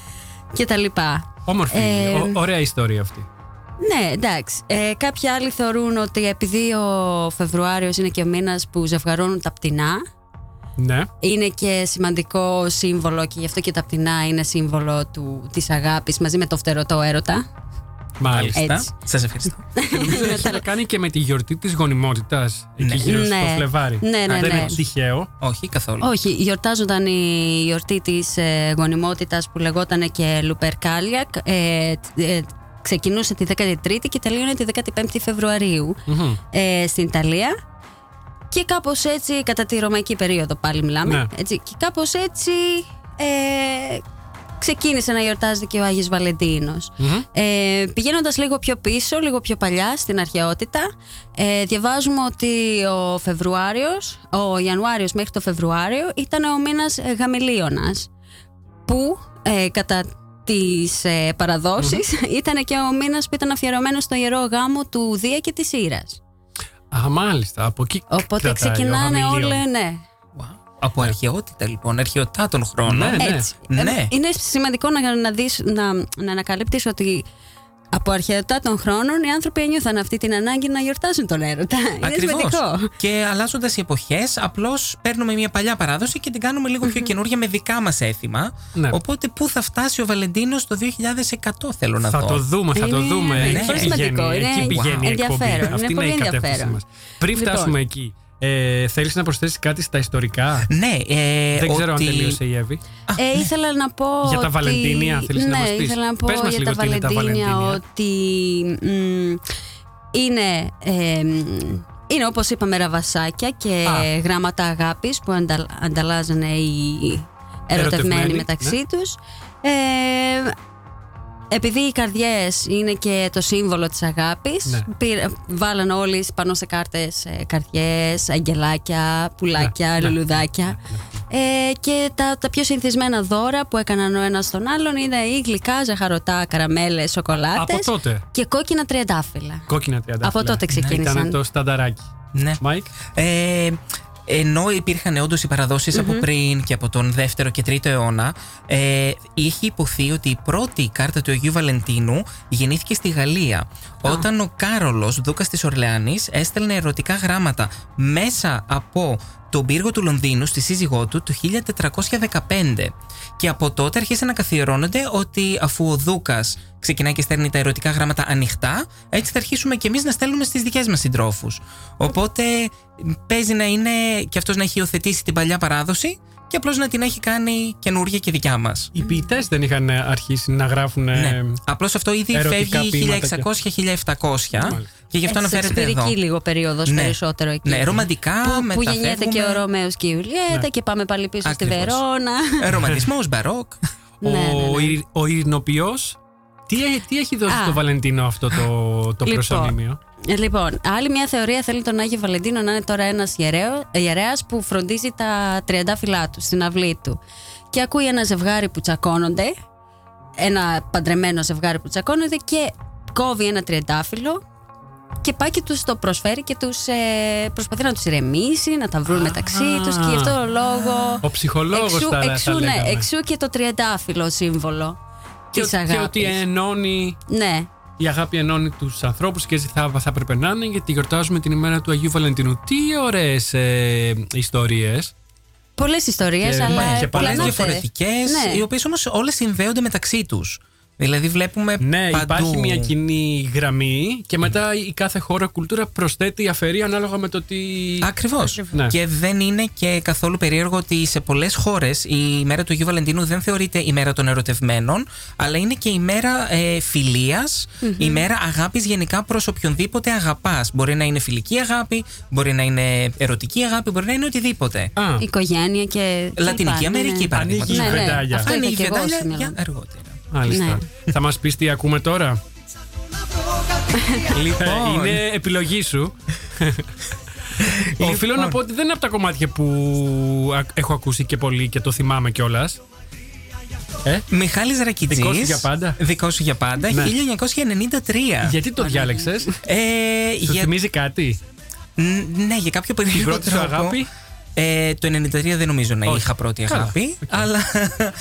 [0.56, 1.34] και τα λοιπά.
[1.44, 3.26] Όμορφη, Ε, ο- ωραία ιστορία αυτή.
[3.78, 4.60] Ναι, εντάξει.
[4.66, 9.52] Ε, κάποιοι άλλοι θεωρούν ότι επειδή ο Φεβρουάριος είναι και ο μήνας που ζευγαρώνουν τα
[9.52, 9.92] πτηνά,
[10.76, 11.00] Ναι.
[11.20, 16.18] είναι και σημαντικό σύμβολο και γι' αυτό και τα πτηνά είναι σύμβολο του, της αγάπης
[16.18, 17.46] μαζί με το φτερωτό έρωτα.
[18.18, 18.60] Μάλιστα.
[18.74, 18.90] Έτσι.
[19.04, 19.54] Σας ευχαριστώ.
[19.74, 23.54] Και νομίζω έχει να κάνει και με τη γιορτή της γονιμότητας εκεί γύρω στο Ναι.
[23.56, 23.98] Φλεβάρι.
[24.02, 24.58] Ναι, ναι, Αν δεν ναι.
[24.58, 25.28] είναι τυχαίο.
[25.38, 26.00] Όχι καθόλου.
[26.02, 31.28] Όχι, γιορτάζονταν η γιορτή της ε, γονιμότητας που λεγόταν και Λουπερκάλιακ.
[31.44, 32.40] Ε, ε,
[32.82, 36.34] ξεκινούσε τη 13η και τελείωνε τη 15η Φεβρουαρίου Μμμ.
[36.50, 37.48] ε, στην Ιταλία.
[38.48, 41.24] Και κάπως έτσι, κατά τη ρωμαϊκή περίοδο πάλι μιλάμε, Ναι.
[41.36, 42.50] έτσι, και κάπως έτσι
[43.16, 43.98] ε,
[44.64, 46.90] ξεκίνησε να γιορτάζεται και ο Άγιος Βαλεντίνος.
[47.32, 50.80] Ε, πηγαίνοντας λίγο πιο πίσω, λίγο πιο παλιά στην αρχαιότητα,
[51.36, 58.10] ε, διαβάζουμε ότι ο Φεβρουάριος, ο Ιανουάριος μέχρι το Φεβρουάριο ήταν ο μήνας ε, Γαμελίωνας,
[58.84, 60.04] που ε, κατά
[60.44, 65.38] τις ε, παραδοσεις ήταν και ο μήνας που ήταν αφιερωμένος στο ιερό γάμο του Δία
[65.38, 66.22] και της Ήρας.
[66.96, 67.64] Α, μάλιστα.
[67.64, 69.44] Από εκεί Οπότε κρατάει ο ξεκινάνε Γαμελίων.
[69.52, 69.94] όλα, ναι.
[70.84, 70.90] Wow.
[70.96, 72.96] Από αρχαιότητα λοιπόν, αρχαιοτά των χρόνων.
[73.10, 73.36] Ναι, ναι.
[73.36, 73.54] Έτσι.
[73.68, 73.80] Ναι.
[73.80, 77.24] Ε, Είναι σημαντικό να, να, δεις, να, να ανακαλύπτεις ότι
[77.88, 81.76] από αρχαιοτά των χρόνων οι άνθρωποι ένιωθαν αυτή την ανάγκη να γιορτάσουν τον έρωτα.
[81.96, 82.40] Είναι Ακριβώς.
[82.52, 82.88] σημαντικό.
[82.96, 87.36] Και αλλάζοντας οι εποχές, απλώς παίρνουμε μια παλιά παράδοση και την κάνουμε λίγο πιο καινούργια
[87.36, 88.52] με δικά μας έθιμα.
[88.72, 88.90] Ναι.
[88.92, 92.26] Οπότε, πού θα φτάσει ο Βαλεντίνος το 2100, θέλω να Θα δω.
[92.26, 93.34] το δούμε, θα το Είναι- δούμε.
[93.36, 94.30] είναι Εκεί πολύ πηγαίνει, σημαντικό.
[94.30, 95.44] εκεί Είναι πηγαίνει η εκπομπή.
[95.44, 95.72] ενδιαφέρον.
[95.72, 96.72] Αυτή Είναι είναι πολύ η κατεύθυνση ενδιαφέρον.
[96.72, 96.82] μας.
[97.18, 97.52] Πριν Λοιπόν.
[97.54, 102.06] φτάσουμε εκεί, ε, θέλεις να προσθέσεις κάτι στα ιστορικά; Ναι, ε, Δεν ξέρω ότι...
[102.06, 102.80] αν τελείωσε η Εύη.
[103.34, 104.04] Ε, ήθελα να πω.
[104.28, 106.58] Για τα ότι- Βαλεντίνια, θέλεις να ναι, μας πεις; ήθελα να πω Πες μας για
[106.58, 107.82] λίγο τα τι είναι τα Βαλεντίνια Βαλεντίνια.
[107.92, 108.86] ότι.
[108.86, 109.36] μ,
[110.10, 110.70] είναι.
[110.84, 111.44] ε, μ,
[112.06, 114.20] είναι όπως είπαμε ραβασάκια και Α.
[114.24, 117.24] γράμματα αγάπης που ανταλ, ανταλλάζανε οι
[117.66, 117.80] ερωτευμένοι
[118.14, 118.98] Ερωτευμένοι, μεταξύ ναι.
[118.98, 119.14] τους.
[119.60, 119.70] Ε,
[121.48, 124.78] επειδή οι καρδιές είναι και το σύμβολο της αγάπης, Ναι.
[124.98, 130.78] πήρα- βάλαν όλοι πάνω σε κάρτες ε, καρδιές, αγγελάκια, πουλάκια, Ναι, ναι, λουλουδάκια.
[131.28, 135.42] Ε, και τα, τα πιο συνηθισμένα δώρα που έκαναν ο ένας στον άλλον είναι ή
[135.46, 138.22] γλυκά, ζαχαρωτά, καραμέλες, σοκολάτες Από τότε.
[138.30, 139.62] και κόκκινα τριαντάφυλλα.
[139.66, 140.40] Κόκκινα τριαντάφυλλα.
[140.40, 141.16] Από τότε ξεκίνησαν.
[141.16, 142.02] Ήταν το στανταράκι.
[142.32, 142.52] Ναι.
[142.60, 143.70] Μάικ; Ε,
[144.24, 148.34] ενώ υπήρχαν όντως οι παραδόσεις από πριν και από τον 2ο και 3ο αιώνα,
[148.66, 153.68] ε, είχε ειπωθεί ότι η πρώτη κάρτα του Αγίου Βαλεντίνου γεννήθηκε στη Γαλλία.
[154.12, 159.18] Όταν ο Κάρολος, δούκας της Ορλεάνης, έστελνε ερωτικά γράμματα μέσα από
[159.50, 162.92] τον πύργο του Λονδίνου στη σύζυγό του το 1415.
[163.36, 167.90] Και από τότε αρχίσαν να καθιερώνονται ότι αφού ο Δούκας ξεκινάει και στέλνει τα ερωτικά
[167.90, 171.60] γράμματα ανοιχτά, έτσι θα αρχίσουμε κι εμείς να στέλνουμε στις δικές μας συντρόφους.
[171.96, 172.42] Οπότε
[173.26, 173.90] παίζει να είναι
[174.28, 178.18] και αυτός να έχει υιοθετήσει την παλιά παράδοση και απλώς να την έχει κάνει καινούργια
[178.18, 178.88] και δικιά μας.
[178.92, 181.04] Οι ποιητές δεν είχαν αρχίσει να γράφουν.
[181.04, 181.42] Ναι.
[181.64, 183.28] Απλώς αυτό ήδη ερωτικά φεύγει ποίηματα
[184.18, 185.90] 1600-1700 και γι' αυτό αναφέρεται εδώ.
[185.90, 187.02] Σεξπυρική λίγο περίοδος Ναι.
[187.02, 187.68] περισσότερο εκεί.
[187.68, 188.32] Ναι, ρομαντικά,
[188.68, 189.44] που, που γεννιέται μεταφεύγουμε.
[189.52, 190.68] και ο Ρωμαίος και η Ιουλιέτα Ναι.
[190.68, 191.74] και πάμε πάλι πίσω Ακριβώς.
[191.76, 192.32] στη Βερόνα.
[192.70, 193.72] Ρομαντισμός, μπαρόκ.
[193.72, 194.38] Ο, Ναι, ναι,
[194.76, 194.82] ναι.
[194.82, 196.18] Ηρ- ο ειρηνοποιός,
[196.66, 197.62] τι, έ- τι έχει δώσει Α.
[197.62, 198.54] στο Βαλεντίνο αυτό το,
[199.14, 199.32] το Λοιπόν.
[199.34, 199.98] προσωνύμιο.
[200.28, 204.44] Ε, Λοιπόν, άλλη μια θεωρία θέλει τον Άγιο Βαλεντίνο να είναι τώρα ένας ιερέο- ιερέας
[204.44, 207.20] που φροντίζει τα τριαντάφυλλά του στην αυλή του.
[207.70, 209.54] Και ακούει ένα ζευγάρι που τσακώνονται,
[210.36, 212.72] ένα παντρεμένο ζευγάρι που τσακώνονται και
[213.12, 214.42] κόβει ένα τριαντάφυλλο
[215.20, 216.94] και πάει και τους το προσφέρει και τους, ε,
[217.54, 221.18] προσπαθεί να τους ηρεμήσει, να τα βρουν μεταξύ τους και γι' αυτό το λόγο...
[221.20, 222.88] Ο ψυχολόγος εξού, θα, εξού, θα ναι, λέγαμε.
[222.88, 224.98] εξού και το τριαντάφυλλο σύμβολο
[225.54, 226.04] και, της και αγάπης.
[226.06, 230.66] ότι ενώνει Ναι, η αγάπη ενώνει τους ανθρώπους και έτσι θα, θα έπρεπε να είναι
[230.66, 232.60] γιατί γιορτάζουμε την ημέρα του Αγίου Βαλεντίνου.
[232.66, 235.14] Τι ωραίες ε, ιστορίες.
[235.74, 237.42] πολλές ιστορίες, Και- αλλά ναι, και Πολλές πλανάται.
[237.50, 238.56] διαφορετικές, Ναι.
[238.56, 240.60] οι οποίες όμως όλες συνδέονται μεταξύ τους.
[240.96, 242.24] Δηλαδή βλέπουμε Ναι, παντού.
[242.24, 247.42] υπάρχει μια κοινή γραμμή και μετά η κάθε χώρα κουλτούρα προσθέτει, αφαιρεί ανάλογα με το
[247.42, 247.56] τι.
[248.02, 248.60] Ακριβώς.
[248.70, 248.86] Ναι.
[248.86, 253.24] Και δεν είναι και καθόλου περίεργο ότι σε πολλές χώρες η ημέρα του Αγίου Βαλεντίνου
[253.24, 257.66] δεν θεωρείται η μέρα των ερωτευμένων, αλλά είναι και η μέρα ε, φιλίας,
[257.98, 260.70] η μέρα αγάπης γενικά προς οποιονδήποτε αγαπάς.
[260.74, 264.90] Μπορεί να είναι φιλική αγάπη, μπορεί να είναι ερωτική αγάπη, μπορεί να είναι οτιδήποτε.
[264.94, 266.30] Α, οικογένεια και.
[266.38, 267.28] Λατινική και λοιπά, Αμερική, ναι.
[267.28, 267.78] παραδείγματος.
[267.78, 268.36] Ανοίγεις η Ναι, ναι, βεντάλια.
[268.36, 269.54] αυτό Ανοίγει είχα η και εγώ βεντάλια στο μυαλό για μου.
[269.58, 270.02] αργότερα.
[270.38, 270.64] Μάλιστα.
[271.04, 271.12] ναι.
[271.12, 272.42] θα μας πεις τι ακούμε τώρα;
[274.42, 274.66] Λοιπόν.
[275.04, 276.14] Ε, είναι επιλογή σου.
[277.88, 278.08] Λοιπόν.
[278.14, 279.64] Οφείλω να πω ότι δεν είναι από τα κομμάτια που
[280.56, 282.80] α- έχω ακούσει και πολύ και το θυμάμαι κιόλας.
[284.04, 285.96] Ε, Μιχάλης Ρακιτζής Δικός σου για πάντα.
[285.98, 287.04] Δικός σου για πάντα, Ναι.
[287.04, 288.48] 1993.
[288.50, 289.74] γιατί το διάλεξες, Ε,
[290.44, 291.38] Σου για- θυμίζει κάτι;
[291.94, 293.74] Ν- Ναι, για κάποιο περίεργο πρώτη σου τρόπο.
[293.74, 294.06] αγάπη;
[294.56, 296.16] Ε, το 93 δεν νομίζω να Όχι.
[296.16, 296.82] είχα πρώτη Καλά.
[296.82, 297.16] αγάπη.
[297.22, 297.28] Οκ.
[297.30, 297.58] Αλλά.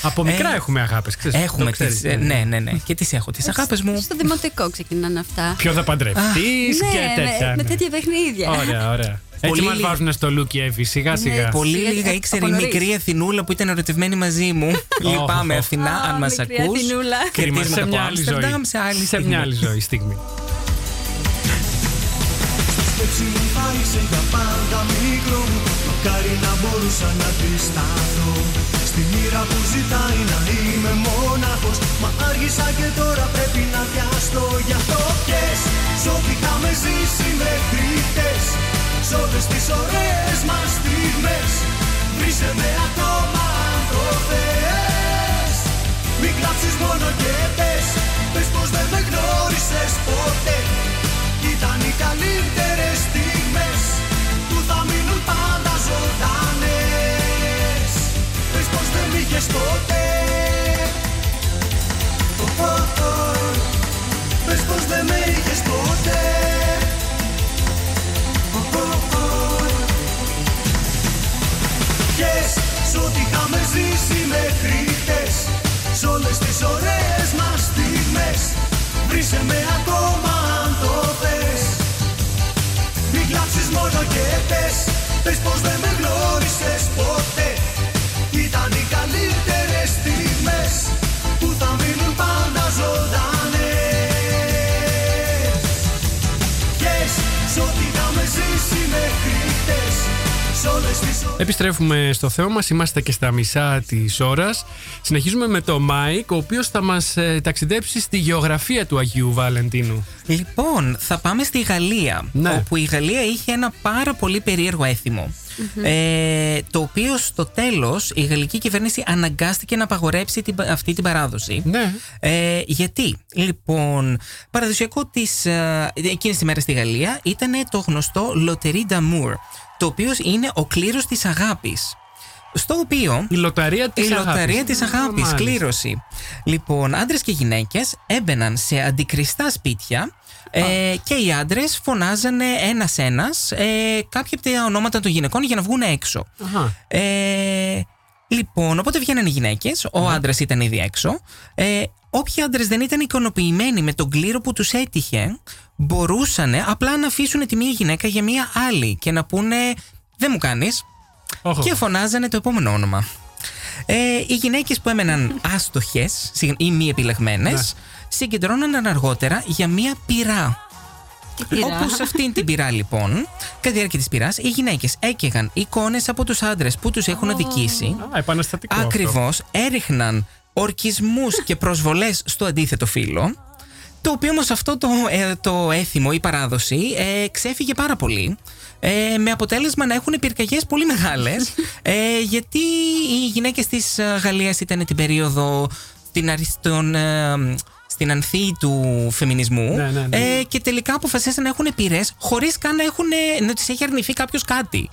[0.02, 1.42] Από μικρά ε, έχουμε αγάπες, ξέρεις.
[1.44, 2.72] Έχουμε τις, ε, ναι, ναι, ναι.
[2.86, 4.02] Και τις έχω, τις αγάπες μου.
[4.02, 5.54] Στο δημοτικό ξεκινάνε αυτά.
[5.58, 7.48] Ποιο θα παντρευτείς και ναι, τέτοια.
[7.48, 7.64] με, με ναι.
[7.70, 8.50] τέτοια παιχνίδια.
[8.50, 9.20] Ωραία, ωραία.
[9.32, 9.88] Έτσι Πολύ μας λίγα.
[9.90, 11.50] βάζουν στο Λούκι Εύη, σιγά σιγά.
[11.50, 12.74] Πολύ Σιγά- λίγα ε, ήξερε η από νωρίς.
[12.74, 14.72] μικρή Αθηνούλα που ήταν ερωτευμένη μαζί μου.
[15.02, 15.60] Λυπάμαι, οχ.
[15.60, 16.78] Αθηνά, Α, αν μας μικρή ακούς.
[16.80, 17.18] Αθηνούλα.
[17.32, 18.42] Κρίμα, σε μια άλλη ζωή.
[18.62, 19.28] Σε άλλη Σε στιγμή.
[19.28, 20.18] μια άλλη ζωή στιγμή.
[22.96, 25.73] σκέψη μου φάλισε για πάντα μικρό μου
[26.06, 28.32] Μακάρι να μπορούσα να αντισταθώ.
[28.90, 34.46] Στη μοίρα που ζητάει να είμαι μόναχος Μα άργησα και τώρα πρέπει να βιαστώ.
[34.68, 35.60] Γι' αυτό πιες
[36.02, 38.46] Σ' ό,τι είχαμε ζήσει μέχρι χτες
[39.08, 41.52] Σ' όλες τις ωραίες μας στιγμές
[42.18, 45.56] Βρήσε με ακόμα αν το θες.
[46.22, 47.88] Μην κλάψεις μόνο και πες
[48.34, 50.60] Πες πως δεν με γνώρισες ποτέ.
[51.54, 53.00] Ήταν οι καλύτερες
[59.48, 60.06] δεν μ' είχες ποτέ
[62.40, 63.32] Ω, ω, ω.
[64.46, 66.24] Πες πως δεν με είχες ποτέ
[68.54, 69.66] Ω, ω, ω.
[72.16, 72.50] Ποιες
[72.92, 75.36] σ' ό,τι είχαμε ζήσει μέχρι χτες
[76.00, 78.42] Σ' όλες τις ωραίες μας στιγμές
[79.08, 80.33] Βρήσε με ακόμα
[101.38, 104.66] Επιστρέφουμε στο θέμα μας, είμαστε και στα μισά της ώρας.
[105.02, 110.06] Συνεχίζουμε με το Μάικ, ο οποίος θα μας ε, ταξιδέψει στη γεωγραφία του Αγίου Βαλεντίνου.
[110.26, 112.26] Λοιπόν, θα πάμε στη Γαλλία.
[112.32, 112.50] Ναι.
[112.50, 115.34] Όπου η Γαλλία είχε ένα πάρα πολύ περίεργο έθιμο.
[115.84, 121.62] Ε, το οποίο στο τέλος η γαλλική κυβέρνηση αναγκάστηκε να απαγορέψει την, αυτή την παράδοση.
[121.66, 121.94] Ναι.
[122.20, 124.20] Ε, γιατί, λοιπόν,
[124.52, 129.34] παραδοσιακό της, ε, εκείνης της μέρας στη Γαλλία ήταν το γνωστό Loterie d'Amour,
[129.84, 131.96] το οποίο είναι ο κλήρος της αγάπης.
[132.54, 134.28] Στο οποίο Η λοταρία της η αγάπης.
[134.32, 135.36] λοταρία της Α, αγάπης, μάλιστα.
[135.36, 136.02] κλήρωση.
[136.46, 140.12] Λοιπόν, άντρες και γυναίκες έμπαιναν σε αντικριστά σπίτια
[140.52, 140.62] ε,
[141.04, 143.66] και οι άντρες φωνάζανε ένας-ένας ε,
[144.10, 146.26] κάποια από τα ονόματα των γυναικών για να βγουν έξω.
[146.46, 146.76] Αχα.
[146.88, 147.82] Ε,
[148.28, 151.20] λοιπόν, οπότε βγαίνανε οι γυναίκες, ο άντρας ήταν ήδη έξω.
[151.56, 155.40] Ε, όποιοι άντρες δεν ήταν ικανοποιημένοι με τον κλήρο που τους έτυχε,
[155.76, 159.56] μπορούσαν απλά να αφήσουν τη μία γυναίκα για μία άλλη και να πούνε
[160.18, 160.84] «Δεν μου κάνεις»
[161.42, 161.62] Όχο.
[161.64, 163.04] και φωνάζανε το επόμενο όνομα.
[163.86, 163.96] Ε,
[164.28, 167.82] οι γυναίκες που έμεναν άστοχες συγγ- ή μη επιλεγμένες Ναι.
[168.08, 170.58] συγκεντρώνονταν αργότερα για μία πυρά.
[171.36, 171.66] Τι πειρά.
[171.80, 173.28] Όπως σε αυτήν την πυρά, λοιπόν, κατά
[173.62, 177.96] τη διάρκεια της πυράς, οι γυναίκες έκαιγαν εικόνες από τους άντρες που τους έχουν αδικήσει.
[178.14, 178.76] Α, επαναστατικό.
[178.76, 178.88] αυτό.
[178.88, 183.36] Ακριβώς έριχναν ορκισμούς και προσβολές στο αντίθετο φύλλο.
[184.04, 188.38] Το οποίο όμως αυτό το, ε, το έθιμο, η παράδοση, ε, ξέφυγε πάρα πολύ.
[188.80, 191.54] Ε, με αποτέλεσμα να έχουν πυρκαγιές πολύ μεγάλες.
[191.82, 192.60] ε, γιατί
[193.10, 195.68] οι γυναίκες της Γαλλίας ήταν την περίοδο
[196.08, 197.56] στην αριστον, ε,
[197.88, 200.18] στην ανθή του φεμινισμού Ναι, ναι, ναι.
[200.18, 203.06] Ε, και τελικά αποφασίσαν να έχουν πυρές χωρίς καν να, έχουν,
[203.48, 204.90] να τις έχει αρνηθεί κάποιος κάτι.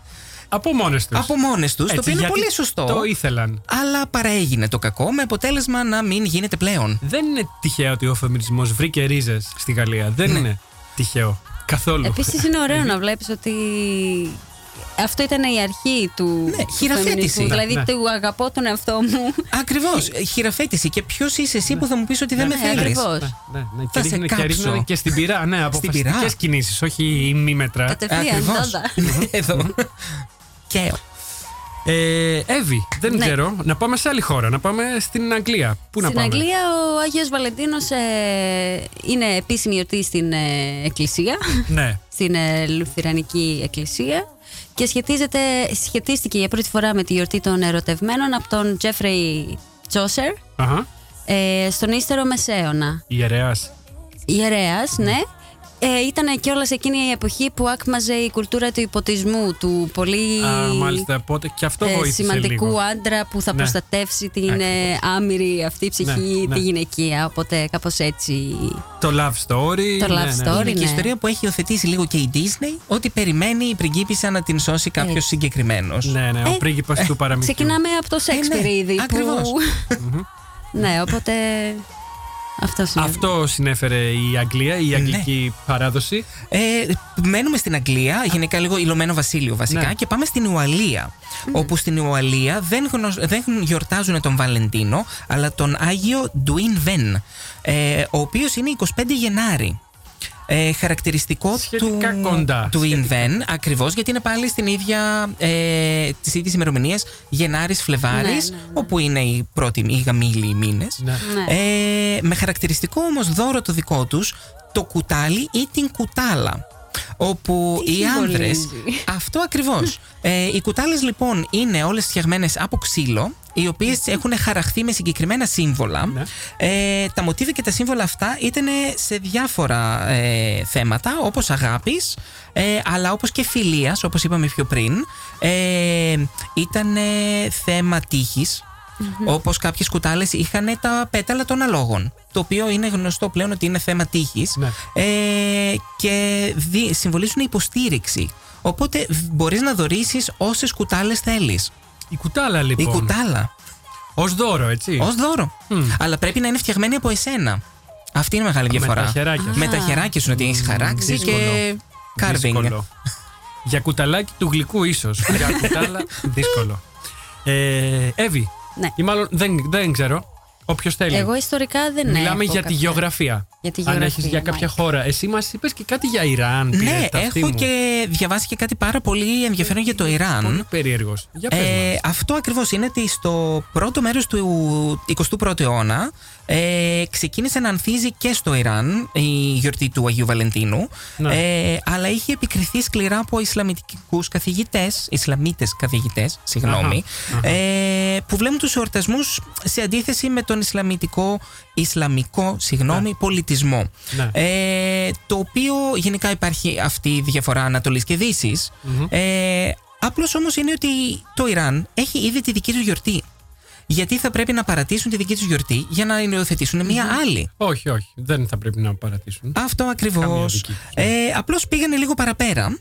[0.53, 1.19] Από μόνες τους.
[1.19, 2.85] Από μόνες τους, το Έτσι, οποίο είναι γιατί πολύ σωστό.
[2.85, 3.63] Το ήθελαν.
[3.83, 6.99] Αλλά παραέγινε το κακό με αποτέλεσμα να μην γίνεται πλέον.
[7.03, 10.13] Δεν είναι τυχαίο ότι ο φεμινισμός βρήκε ρίζες στη Γαλλία.
[10.17, 10.39] Δεν Ναι.
[10.39, 10.59] είναι
[10.97, 11.41] τυχαίο.
[11.65, 12.05] Καθόλου.
[12.07, 13.53] Επίσης είναι ωραίο να βλέπεις ότι
[14.99, 16.25] αυτό ήταν η αρχή του
[16.57, 17.09] Ναι, του χειραφέτηση.
[17.11, 17.43] φεμινισμού.
[17.43, 17.85] Ναι, Δηλαδή ναι.
[17.85, 19.35] του αγαπώ τον εαυτό μου.
[19.61, 20.09] Ακριβώς.
[20.33, 20.89] Χειραφέτηση.
[20.89, 23.19] Και ποιος είσαι εσύ που θα μου πεις ότι δεν Ναι, με θέλεις; ακριβώς.
[23.53, 23.83] Ναι, ναι.
[23.93, 24.47] Θα Και, σε ρίχνε, και κάψω.
[24.47, 25.47] ρίχνανε και στην πυρά.
[25.47, 26.31] Ναι, αποφασιστικές πυρά.
[26.37, 27.85] κινήσεις, όχι ημίμετρα.
[27.85, 28.71] Κατευθείαν, Ακριβώς.
[28.71, 28.83] δόντα.
[29.39, 29.57] Εδώ.
[30.71, 30.93] Και
[31.85, 33.19] Ε, Εύη, δεν Ναι.
[33.25, 33.57] ξέρω.
[33.63, 34.49] Να πάμε σε άλλη χώρα.
[34.49, 35.79] Να πάμε στην Αγγλία.
[35.91, 36.59] Πού να Στην πάμε; Αγγλία
[36.97, 37.97] ο Άγιος Βαλεντίνος ε,
[39.05, 40.37] είναι επίσημη γιορτή στην ε,
[40.85, 41.99] εκκλησία, Ναι.
[42.15, 44.29] στην ε, Λουθυρανική εκκλησία
[44.75, 45.39] και σχετίζεται,
[45.85, 50.87] σχετίστηκε για πρώτη φορά με τη γιορτή των ερωτευμένων από τον Τζέφρεϊ Τσόσερ Αχα.
[51.27, 53.05] ε, στον ύστερο Μεσαίωνα.
[53.07, 53.71] Ιερέας.
[54.27, 55.19] Ιερέας, ναι.
[55.83, 60.45] Ε, ήταν και όλα εκείνη η εποχή που άκμαζε η κουλτούρα του υποτισμού, του πολύ
[60.45, 61.15] Α, μάλιστα.
[61.15, 62.79] Οπότε και αυτό ε, βοήθησε σημαντικού λίγο.
[62.79, 63.59] άντρα που θα Ναι.
[63.59, 66.55] προστατεύσει την ε, άμυρη αυτή ψυχή, Ναι, ναι.
[66.55, 67.25] τη γυναικεία.
[67.27, 68.57] Οπότε κάπως έτσι.
[69.01, 69.99] Το love story.
[69.99, 70.53] Το love ναι, ναι.
[70.53, 70.61] story.
[70.61, 70.85] είναι και η ναι.
[70.91, 74.91] ιστορία που έχει υιοθετήσει λίγο και η Disney ότι περιμένει η πριγκίπισσα να την σώσει
[74.91, 75.29] κάποιος Έτσι.
[75.29, 76.07] συγκεκριμένος.
[76.07, 77.55] Ναι, ναι, ο Ε, πρίγκιπας του παραμυθιού.
[77.55, 78.95] Ξεκινάμε από το Σέξπιρ ναι, ήδη.
[78.95, 79.51] που- ακριβώς.
[80.73, 81.33] ναι, οπότε.
[82.63, 83.05] Αυτό είναι.
[83.07, 86.25] Αυτό συνέφερε η Αγγλία, η αγγλική παράδοση.
[86.49, 86.59] Ε,
[87.25, 89.95] μένουμε στην Αγγλία, γενικά λίγο Ηνωμένο Βασίλειο βασικά, Ναι.
[89.95, 91.13] και πάμε στην Ουαλία.
[91.53, 97.23] Όπου στην Ουαλία δεν, γνω- δεν γιορτάζουν τον Βαλεντίνο, αλλά τον Άγιο Ντουίν Βεν,
[97.63, 99.81] ε, ο οποίος είναι 25 Γενάρη.
[100.53, 102.69] Ε, χαρακτηριστικό Σχετικά του, κοντά.
[102.71, 103.07] του Σχετικά.
[103.27, 108.63] Invent, ακριβώς γιατί είναι πάλι στην ίδια, ε, τις ίδιες ημερομηνίες Γενάρης Φλεβάρης, Ναι, ναι,
[108.63, 108.71] ναι.
[108.81, 111.01] όπου είναι οι πρώτοι, οι γαμήλοι μήνες.
[111.05, 111.13] Ναι.
[111.35, 111.55] Ναι.
[111.55, 114.35] Ε, με χαρακτηριστικό όμως δώρο το δικό τους
[114.73, 116.67] το κουτάλι ή την κουτάλα.
[117.17, 118.57] Όπου Τι οι άνδρες.
[118.59, 119.99] συμβολίζει; Αυτό ακριβώς.
[120.21, 125.47] ε, οι κουτάλες λοιπόν είναι όλες φτιαγμένες από ξύλο, οι οποίες έχουν χαραχθεί με συγκεκριμένα
[125.47, 126.07] σύμβολα.
[126.07, 126.23] Ναι.
[126.57, 132.17] Ε, τα μοτίβα και τα σύμβολα αυτά ήταν σε διάφορα ε, θέματα, όπως αγάπης,
[132.53, 134.93] ε, αλλά όπως και φιλίας, όπως είπαμε πιο πριν.
[135.39, 136.17] Ε,
[136.55, 136.97] ήταν
[137.65, 138.65] θέμα τύχης.
[139.27, 142.13] Όπως κάποιες κουτάλες είχαν τα πέταλα των αλόγων.
[142.33, 144.57] Το οποίο είναι γνωστό πλέον ότι είναι θέμα τύχης.
[144.57, 144.67] Ναι.
[144.95, 148.31] Ε, και δι- συμβολίζουν υποστήριξη.
[148.63, 151.71] Οπότε μπορείς να δωρήσει όσες κουτάλες θέλεις.
[152.11, 152.87] Η κουτάλα Η λοιπόν.
[152.93, 153.55] κουτάλα.
[154.15, 154.99] Ω δώρο, έτσι.
[155.03, 155.53] Ω δώρο.
[155.69, 155.83] Μμ.
[155.99, 157.61] Αλλά πρέπει να είναι φτιαγμένη από εσένα.
[158.13, 159.03] Αυτή είναι η μεγάλη Με διαφορά.
[159.05, 159.59] τα χεράκια σου.
[159.59, 161.37] Με τα χεράκια σου, ότι έχεις χαράξεις δύσκολο.
[161.37, 161.77] και
[162.21, 162.35] carving.
[162.35, 162.87] Δύσκολο.
[163.65, 165.19] Για κουταλάκι του γλυκού ίσως.
[165.37, 166.81] Για κουτάλα δύσκολο.
[167.45, 168.49] Ε, Εύη.
[168.75, 168.89] Ναι.
[168.97, 170.25] Ή μάλλον δεν, δεν ξέρω.
[170.71, 171.17] Όποιος θέλει.
[171.17, 173.47] Εγώ ιστορικά δεν Μιλάμε έχω για τη κάποια- γεωγραφία.
[173.61, 174.83] Για τη Αν γεωγραφία, έχει για κάποια μάλιστα.
[174.83, 175.05] χώρα.
[175.05, 176.71] Εσύ μας είπες και κάτι για Ιράν.
[176.71, 177.55] πήρες Ναι, τα αυτή έχω μου.
[177.55, 180.45] και διαβάσει και κάτι πάρα πολύ ενδιαφέρον για το Ιράν.
[180.45, 181.29] Πολύ περίεργος.
[181.33, 182.01] Για πες Ε, μας.
[182.05, 186.11] αυτό ακριβώς είναι ότι στο πρώτο μέρος του 21ου αιώνα
[186.53, 189.21] ε, ξεκίνησε να ανθίζει και στο Ιράν η
[189.53, 191.35] γιορτή του Αγίου Βαλεντίνου Ναι.
[191.73, 197.05] ε, αλλά είχε επικριθεί σκληρά από Ισλαμιτικούς καθηγητές Ισλαμίτες καθηγητές, συγγνώμη
[197.43, 201.41] Ε, που βλέπουν τους εορτασμούς σε αντίθεση με τον Ισλαμιτικό
[201.75, 204.31] Ισλαμικό συγγνώμη, πολιτισμό Ναι.
[204.33, 208.71] ε, το οποίο γενικά υπάρχει αυτή η διαφορά Ανατολής και Δύσης
[209.09, 209.71] ε,
[210.03, 210.89] Απλώς όμως είναι ότι
[211.35, 213.23] το Ιράν έχει ήδη τη δική του γιορτή.
[213.93, 217.89] Γιατί θα πρέπει να παρατήσουν τη δική τους γιορτή για να υιοθετήσουν μια άλλη; Όχι,
[217.89, 218.07] όχι.
[218.15, 219.53] Δεν θα πρέπει να παρατήσουν.
[219.57, 220.53] Αυτό Καμία ακριβώς.
[220.53, 220.77] δική τους.
[220.95, 221.05] Ε,
[221.37, 222.79] Απλώς πήγανε λίγο παραπέρα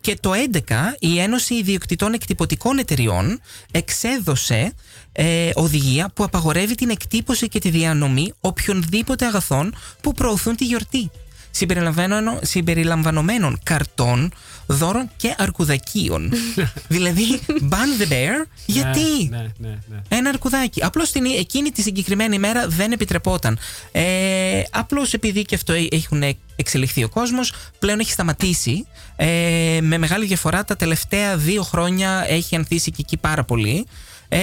[0.00, 0.58] και το 11
[0.98, 4.72] η Ένωση Ιδιοκτητών Εκτυπωτικών Εταιριών εξέδωσε
[5.12, 11.10] ε, οδηγία που απαγορεύει την εκτύπωση και τη διανομή οποιονδήποτε αγαθών που προωθούν τη γιορτή.
[11.54, 14.32] Συμπεριλαμβανομένων- Συμπεριλαμβανομένων καρτών,
[14.66, 16.32] δώρων και αρκουδακίων.
[16.88, 19.68] δηλαδή, ban the bear, γιατί; Ναι, ναι, ναι.
[19.88, 19.96] ναι.
[20.08, 20.84] Ένα αρκουδάκι.
[20.84, 23.58] Απλώς εκείνη τη συγκεκριμένη ημέρα δεν επιτρεπόταν.
[23.92, 26.22] Ε, Απλώς επειδή και αυτό έχουν
[26.56, 28.86] εξελιχθεί ο κόσμος, πλέον έχει σταματήσει.
[29.16, 33.86] Ε, με μεγάλη διαφορά τα τελευταία δύο χρόνια έχει ανθίσει και εκεί πάρα πολύ.
[34.28, 34.38] Ε,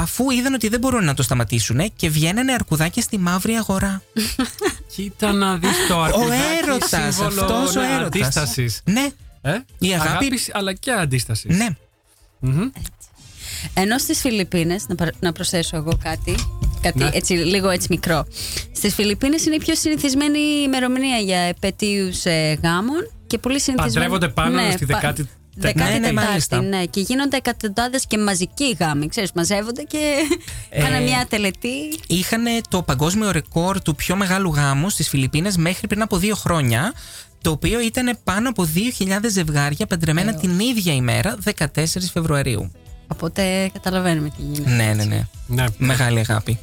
[0.00, 4.02] αφού είδαν ότι δεν μπορούν να το σταματήσουν και βγαίνανε αρκουδάκια στη μαύρη αγορά.
[4.96, 8.06] Κοίτα να δεις το αρκουδάκι έρωτας, σύμβολο, αυτός ο ναι, έρωτας.
[8.06, 8.80] αντίστασης.
[8.84, 9.08] ναι,
[9.42, 11.56] Ε; Η αγάπη- Αγάπης, αλλά και αντίστασης.
[11.56, 11.66] ναι.
[13.74, 16.34] Ενώ στις Φιλιππίνες, να, παρα- να προσθέσω εγώ κάτι,
[16.80, 17.10] κάτι Ναι.
[17.12, 18.26] έτσι, λίγο έτσι μικρό.
[18.72, 23.94] Στις Φιλιππίνες είναι η πιο συνηθισμένη ημερομηνία για επαιτίους ε, γάμων και πολύ συνηθισμένη.
[23.94, 26.62] Παντρεύονται πάνω στη δεκάτη- Δεκάτη Ναι, ναι, τετάρτη, μάλιστα.
[26.62, 26.84] ναι.
[26.84, 29.08] Και γίνονται εκατοντάδες και μαζικοί γάμοι.
[29.08, 29.98] Ξέρεις, μαζεύονται και
[30.68, 31.98] Ε, κάνουν μια τελετή.
[32.06, 36.92] είχαν το παγκόσμιο ρεκόρ του πιο μεγάλου γάμου στις Φιλιππίνες μέχρι πριν από δύο χρόνια
[37.42, 41.64] το οποίο ήταν πάνω από 2.000 ζευγάρια παντρεμένα την ίδια ημέρα 14
[42.12, 42.72] Φεβρουαρίου.
[43.06, 44.70] Οπότε καταλαβαίνουμε τι γίνεται.
[44.70, 45.26] Ναι, ναι, ναι.
[45.46, 45.64] Ναι.
[45.78, 46.58] Μεγάλη αγάπη.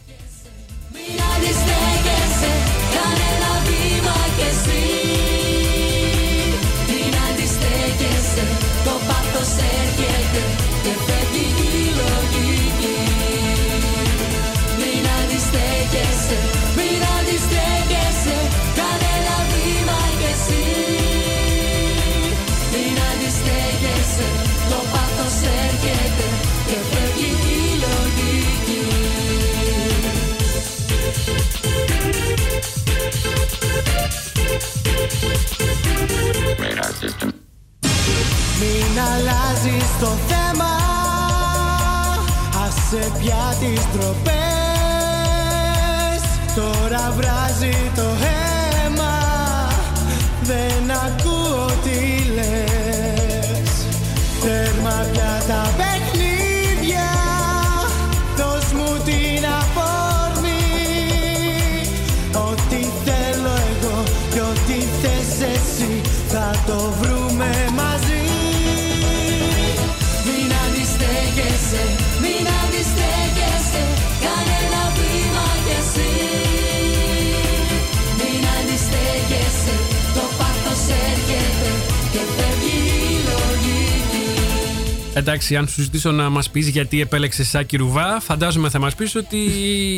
[85.37, 89.15] Εντάξει, αν σου ζητήσω να μας πεις γιατί επέλεξες Σάκη Ρουβά, φαντάζομαι θα μας πεις
[89.15, 89.37] ότι